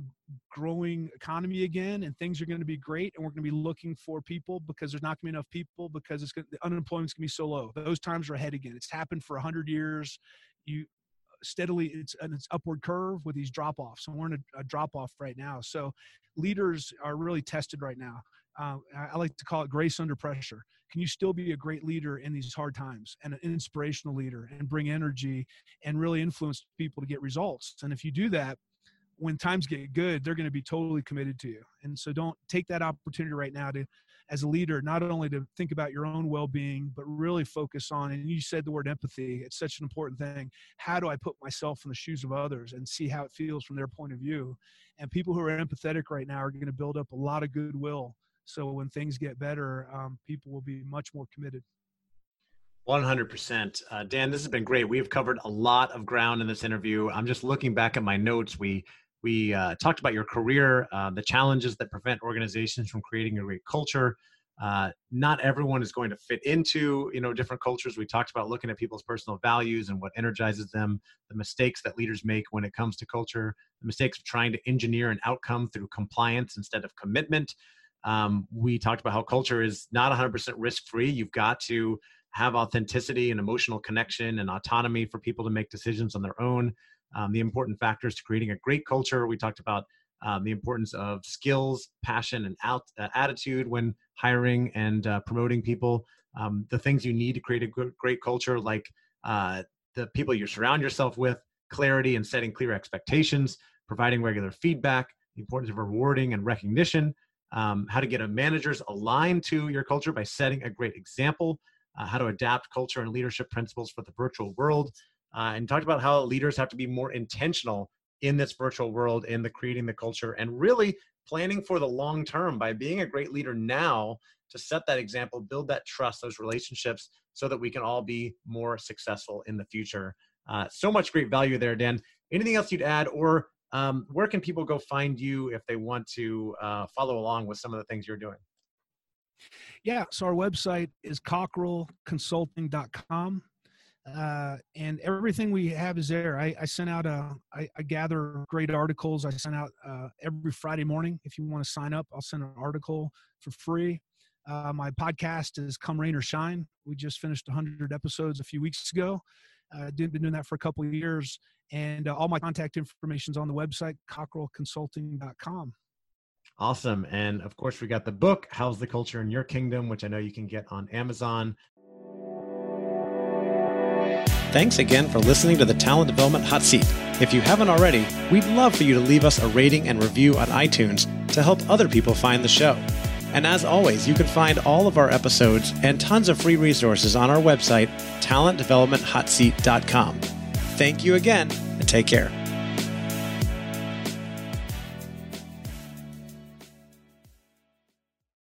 growing 0.52 1.10
economy 1.16 1.64
again 1.64 2.04
and 2.04 2.18
things 2.18 2.42
are 2.42 2.46
going 2.46 2.60
to 2.60 2.66
be 2.66 2.78
great 2.78 3.14
and 3.16 3.24
we're 3.24 3.32
going 3.32 3.44
to 3.44 3.52
be 3.52 3.52
looking 3.52 3.96
for 3.96 4.22
people 4.22 4.60
because 4.68 4.92
there's 4.92 5.02
not 5.02 5.20
going 5.20 5.32
to 5.32 5.34
be 5.34 5.38
enough 5.38 5.50
people 5.52 5.90
because 5.90 6.22
it's 6.22 6.32
going 6.32 6.46
the 6.52 6.64
unemployment's 6.64 7.14
going 7.14 7.24
to 7.24 7.26
be 7.26 7.28
so 7.28 7.48
low. 7.48 7.72
Those 7.76 8.00
times 8.00 8.30
are 8.30 8.36
ahead 8.36 8.54
again. 8.54 8.74
It's 8.76 8.92
happened 8.92 9.24
for 9.24 9.36
100 9.36 9.68
years. 9.68 10.20
You 10.66 10.86
steadily 11.44 11.88
it's 11.88 12.16
an 12.22 12.34
it's 12.34 12.48
upward 12.52 12.82
curve 12.82 13.26
with 13.26 13.36
these 13.36 13.52
drop 13.52 13.76
offs 13.78 14.08
and 14.08 14.16
we're 14.16 14.28
in 14.28 14.34
a, 14.34 14.60
a 14.60 14.64
drop 14.64 14.92
off 14.96 15.12
right 15.20 15.38
now. 15.38 15.60
So 15.62 15.92
leaders 16.38 16.94
are 17.04 17.16
really 17.16 17.42
tested 17.42 17.82
right 17.82 17.98
now. 17.98 18.22
Uh, 18.60 18.78
I 18.96 19.18
like 19.18 19.36
to 19.38 19.46
call 19.46 19.64
it 19.64 19.70
grace 19.70 20.00
under 20.00 20.16
pressure. 20.16 20.64
Can 20.92 21.02
you 21.02 21.08
still 21.08 21.34
be 21.34 21.54
a 21.54 21.58
great 21.58 21.84
leader 21.84 22.18
in 22.18 22.34
these 22.34 22.54
hard 22.54 22.76
times 22.76 23.18
and 23.24 23.34
an 23.34 23.40
inspirational 23.42 24.16
leader 24.16 24.48
and 24.52 24.70
bring 24.70 24.92
energy 24.92 25.48
and 25.84 26.00
really 26.00 26.22
influence 26.22 26.68
people 26.78 27.02
to 27.02 27.08
get 27.08 27.20
results? 27.20 27.78
And 27.82 27.92
if 27.92 28.04
you 28.04 28.12
do 28.12 28.30
that, 28.30 28.60
when 29.24 29.38
times 29.38 29.68
get 29.68 29.94
good, 29.94 30.24
they're 30.24 30.36
going 30.36 30.46
to 30.46 30.52
be 30.52 30.62
totally 30.62 31.02
committed 31.04 31.40
to 31.40 31.48
you. 31.48 31.62
And 31.84 31.98
so 31.98 32.12
don't 32.12 32.38
take 32.50 32.68
that 32.68 32.82
opportunity 32.82 33.34
right 33.34 33.54
now 33.54 33.72
to, 33.72 33.86
as 34.30 34.44
a 34.44 34.48
leader, 34.48 34.82
not 34.82 35.02
only 35.02 35.30
to 35.30 35.46
think 35.56 35.72
about 35.72 35.92
your 35.92 36.06
own 36.06 36.30
well 36.30 36.48
being, 36.48 36.92
but 36.96 37.06
really 37.06 37.44
focus 37.46 37.92
on, 37.92 38.12
and 38.12 38.30
you 38.30 38.42
said 38.42 38.66
the 38.66 38.72
word 38.72 38.88
empathy, 38.88 39.42
it's 39.46 39.58
such 39.58 39.80
an 39.80 39.86
important 39.86 40.20
thing. 40.20 40.52
How 40.78 41.00
do 41.00 41.08
I 41.08 41.16
put 41.16 41.36
myself 41.42 41.82
in 41.86 41.90
the 41.90 41.96
shoes 41.96 42.24
of 42.24 42.32
others 42.32 42.74
and 42.74 42.88
see 42.88 43.08
how 43.08 43.24
it 43.24 43.32
feels 43.32 43.64
from 43.64 43.76
their 43.76 43.88
point 43.88 44.14
of 44.14 44.20
view? 44.20 44.58
And 45.00 45.10
people 45.10 45.34
who 45.34 45.40
are 45.42 45.58
empathetic 45.58 46.04
right 46.10 46.28
now 46.28 46.38
are 46.38 46.52
going 46.52 46.66
to 46.66 46.74
build 46.74 46.98
up 46.98 47.12
a 47.12 47.16
lot 47.16 47.44
of 47.44 47.52
goodwill 47.52 48.16
so 48.46 48.72
when 48.72 48.90
things 48.90 49.18
get 49.18 49.40
better, 49.40 49.88
um, 49.94 50.20
people 50.28 50.52
will 50.52 50.62
be 50.62 50.84
much 50.84 51.14
more 51.14 51.26
committed. 51.34 51.64
100%. 52.88 53.82
Uh, 53.90 54.04
Dan, 54.04 54.30
this 54.30 54.42
has 54.42 54.50
been 54.50 54.66
great. 54.66 54.90
We've 54.90 55.10
covered 55.10 55.40
a 55.46 55.50
lot 55.50 55.92
of 55.92 56.06
ground 56.06 56.42
in 56.42 56.48
this 56.48 56.66
interview. 56.66 57.10
I'm 57.10 57.26
just 57.26 57.44
looking 57.44 57.74
back 57.74 57.96
at 57.96 58.04
my 58.04 58.18
notes. 58.18 58.60
We 58.60 58.84
we 59.24 59.54
uh, 59.54 59.76
talked 59.82 60.00
about 60.00 60.14
your 60.14 60.26
career, 60.26 60.88
uh, 60.92 61.10
the 61.10 61.22
challenges 61.22 61.78
that 61.78 61.90
prevent 61.90 62.22
organizations 62.22 62.90
from 62.90 63.02
creating 63.02 63.40
a 63.40 63.42
great 63.42 63.62
culture. 63.70 64.18
Uh, 64.62 64.92
not 65.12 65.40
everyone 65.40 65.82
is 65.82 65.92
going 65.92 66.12
to 66.12 66.18
fit 66.18 66.40
into 66.46 67.10
you 67.14 67.22
know 67.22 67.34
different 67.34 67.62
cultures. 67.62 67.98
We 67.98 68.06
talked 68.06 68.30
about 68.30 68.50
looking 68.50 68.70
at 68.70 68.78
people's 68.78 69.02
personal 69.02 69.40
values 69.42 69.90
and 69.90 70.00
what 70.00 70.12
energizes 70.16 70.70
them, 70.72 71.02
the 71.30 71.36
mistakes 71.36 71.82
that 71.84 71.98
leaders 71.98 72.24
make 72.24 72.46
when 72.52 72.64
it 72.64 72.74
comes 72.74 72.96
to 72.98 73.06
culture, 73.08 73.56
the 73.82 73.88
mistakes 73.88 74.20
of 74.20 74.26
trying 74.26 74.52
to 74.52 74.60
engineer 74.68 75.10
an 75.10 75.20
outcome 75.26 75.70
through 75.74 75.88
compliance 75.88 76.56
instead 76.58 76.86
of 76.86 76.96
commitment. 76.96 77.56
Um, 78.04 78.48
we 78.54 78.78
talked 78.78 79.02
about 79.02 79.14
how 79.14 79.24
culture 79.24 79.64
is 79.64 79.88
not 79.92 80.12
100% 80.12 80.54
risk 80.58 80.88
free. 80.88 81.10
You've 81.10 81.32
got 81.32 81.60
to 81.62 81.98
have 82.32 82.56
authenticity 82.56 83.32
and 83.32 83.40
emotional 83.40 83.80
connection 83.80 84.40
and 84.40 84.50
autonomy 84.50 85.06
for 85.06 85.20
people 85.20 85.46
to 85.46 85.52
make 85.52 85.70
decisions 85.70 86.16
on 86.16 86.22
their 86.22 86.40
own. 86.42 86.74
Um, 87.16 87.32
the 87.32 87.40
important 87.40 87.80
factors 87.80 88.16
to 88.16 88.24
creating 88.24 88.52
a 88.52 88.58
great 88.58 88.86
culture. 88.86 89.28
We 89.28 89.38
talked 89.38 89.60
about 89.60 89.86
um, 90.26 90.44
the 90.44 90.52
importance 90.52 90.94
of 90.94 91.26
skills, 91.26 91.90
passion, 92.04 92.46
and 92.46 92.56
out, 92.64 92.84
uh, 92.98 93.10
attitude 93.14 93.68
when 93.68 93.94
hiring 94.16 94.72
and 94.74 95.06
uh, 95.06 95.20
promoting 95.22 95.62
people. 95.62 96.06
Um, 96.40 96.66
the 96.72 96.80
things 96.80 97.06
you 97.06 97.14
need 97.14 97.34
to 97.34 97.40
create 97.40 97.64
a 97.64 97.68
great 97.68 98.22
culture, 98.22 98.60
like 98.60 98.90
uh, 99.24 99.64
the 99.96 100.08
people 100.08 100.34
you 100.34 100.48
surround 100.48 100.82
yourself 100.82 101.18
with, 101.18 101.38
clarity 101.70 102.16
and 102.16 102.26
setting 102.26 102.52
clear 102.52 102.72
expectations, 102.72 103.58
providing 103.88 104.22
regular 104.22 104.52
feedback, 104.52 105.08
the 105.36 105.42
importance 105.42 105.70
of 105.70 105.78
rewarding 105.78 106.34
and 106.34 106.46
recognition, 106.46 107.14
um, 107.52 107.86
how 107.90 108.00
to 108.00 108.08
get 108.08 108.22
a 108.22 108.28
managers 108.28 108.82
aligned 108.88 109.44
to 109.44 109.70
your 109.70 109.84
culture 109.84 110.12
by 110.12 110.24
setting 110.24 110.64
a 110.64 110.70
great 110.70 110.96
example, 110.96 111.60
uh, 112.00 112.06
how 112.06 112.18
to 112.18 112.28
adapt 112.28 112.68
culture 112.74 113.02
and 113.02 113.12
leadership 113.12 113.50
principles 113.52 113.92
for 113.92 114.02
the 114.04 114.12
virtual 114.18 114.54
world, 114.58 114.92
uh, 115.36 115.54
and 115.56 115.68
talked 115.68 115.84
about 115.84 116.02
how 116.02 116.24
leaders 116.24 116.58
have 116.58 116.70
to 116.70 116.76
be 116.76 116.88
more 116.88 117.12
intentional 117.12 117.90
in 118.22 118.38
this 118.38 118.54
virtual 118.54 118.92
world 118.92 119.26
in 119.26 119.42
the 119.42 119.50
creating 119.50 119.86
the 119.86 119.94
culture 119.94 120.34
and 120.34 120.60
really 120.60 120.96
planning 121.28 121.62
for 121.62 121.80
the 121.80 121.88
long 121.88 122.26
term 122.26 122.58
by 122.58 122.74
being 122.74 123.02
a 123.02 123.06
great 123.06 123.32
leader 123.32 123.54
now 123.54 124.18
to 124.50 124.58
set 124.58 124.84
that 124.88 125.00
example, 125.00 125.42
build 125.42 125.68
that 125.68 125.86
trust, 125.86 126.22
those 126.22 126.40
relationships, 126.40 127.10
so 127.34 127.48
that 127.48 127.60
we 127.60 127.70
can 127.70 127.82
all 127.82 128.02
be 128.02 128.34
more 128.46 128.78
successful 128.78 129.44
in 129.48 129.58
the 129.58 129.66
future. 129.66 130.16
Uh, 130.48 130.68
so 130.70 130.92
much 130.92 131.12
great 131.12 131.30
value 131.30 131.58
there, 131.58 131.76
Dan. 131.76 132.00
Anything 132.32 132.56
else 132.56 132.72
you'd 132.72 132.82
add, 132.82 133.08
or 133.08 133.48
um, 133.72 134.06
where 134.12 134.28
can 134.28 134.40
people 134.40 134.64
go 134.64 134.78
find 134.78 135.20
you 135.20 135.50
if 135.50 135.62
they 135.68 135.76
want 135.76 136.06
to 136.16 136.56
uh, 136.62 136.86
follow 136.96 137.18
along 137.18 137.48
with 137.48 137.58
some 137.58 137.74
of 137.74 137.80
the 137.80 137.86
things 137.86 138.08
you're 138.08 138.18
doing? 138.18 138.38
Yeah, 139.84 140.06
so 140.12 140.28
our 140.28 140.34
website 140.34 140.90
is 141.04 141.20
cockerellconsulting.com. 141.20 143.42
Uh, 144.06 144.58
and 144.76 145.00
everything 145.00 145.52
we 145.52 145.70
have 145.70 145.98
is 145.98 146.10
there. 146.10 146.38
I, 146.38 146.54
I 146.60 146.66
send 146.66 146.90
out 146.90 147.06
a, 147.06 147.34
I, 147.54 147.70
I 147.78 147.84
gather 147.84 148.46
great 148.50 148.70
articles. 148.70 149.26
I 149.26 149.30
send 149.30 149.56
out 149.56 149.72
uh, 149.88 150.10
every 150.22 150.52
Friday 150.52 150.84
morning. 150.84 151.20
If 151.24 151.38
you 151.38 151.46
want 151.46 151.64
to 151.64 151.70
sign 151.70 151.94
up, 151.94 152.06
I'll 152.14 152.22
send 152.22 152.44
an 152.44 152.52
article 152.58 153.12
for 153.40 153.52
free. 153.52 154.02
Uh, 154.50 154.74
my 154.74 154.92
podcast 154.92 155.58
is 155.58 155.78
Come 155.78 156.00
Rain 156.00 156.16
or 156.16 156.22
Shine. 156.22 156.68
We 156.86 156.96
just 156.96 157.20
finished 157.20 157.48
100 157.48 157.94
episodes 157.94 158.42
a 158.42 158.44
few 158.44 158.62
weeks 158.62 158.92
ago. 158.92 159.22
Uh, 159.74 159.90
been 159.96 160.12
doing 160.12 160.34
that 160.34 160.46
for 160.46 160.56
a 160.56 160.60
couple 160.60 160.84
of 160.84 160.94
years, 160.94 161.40
and 161.72 162.08
uh, 162.08 162.16
all 162.16 162.28
my 162.28 162.40
contact 162.40 162.78
information 162.78 163.32
is 163.32 163.38
on 163.38 163.48
the 163.48 163.54
website 163.54 163.96
cockerellconsulting.com. 164.12 165.74
Awesome. 166.60 167.08
And 167.10 167.42
of 167.42 167.56
course, 167.56 167.82
we 167.82 167.88
got 167.88 168.06
the 168.06 168.12
book, 168.12 168.48
How's 168.52 168.78
the 168.78 168.86
Culture 168.86 169.22
in 169.22 169.32
Your 169.32 169.44
Kingdom, 169.44 169.90
which 169.90 170.04
I 170.04 170.08
know 170.08 170.20
you 170.20 170.32
can 170.32 170.46
get 170.46 170.66
on 170.70 170.88
Amazon. 170.90 171.56
Thanks 174.54 174.78
again 174.78 175.10
for 175.10 175.18
listening 175.18 175.58
to 175.58 175.66
the 175.66 175.74
Talent 175.74 176.08
Development 176.08 176.46
Hot 176.46 176.62
Seat. 176.62 176.86
If 177.20 177.34
you 177.34 177.42
haven't 177.42 177.70
already, 177.70 178.06
we'd 178.32 178.46
love 178.46 178.76
for 178.76 178.84
you 178.84 178.94
to 178.94 179.00
leave 179.00 179.26
us 179.26 179.40
a 179.40 179.48
rating 179.48 179.88
and 179.88 180.00
review 180.00 180.38
on 180.38 180.46
iTunes 180.50 181.08
to 181.30 181.42
help 181.42 181.68
other 181.72 181.90
people 181.90 182.14
find 182.14 182.44
the 182.44 182.48
show. 182.48 182.76
And 183.34 183.48
as 183.48 183.66
always, 183.66 184.08
you 184.08 184.14
can 184.14 184.28
find 184.28 184.60
all 184.60 184.86
of 184.86 185.00
our 185.00 185.10
episodes 185.10 185.74
and 185.82 186.00
tons 186.00 186.30
of 186.30 186.40
free 186.40 186.56
resources 186.56 187.16
on 187.16 187.32
our 187.32 187.42
website, 187.42 187.90
talentdevelopmenthotseat.com. 188.22 190.20
Thank 190.20 191.04
you 191.04 191.16
again, 191.16 191.50
and 191.80 191.90
take 191.90 192.06
care. 192.06 192.43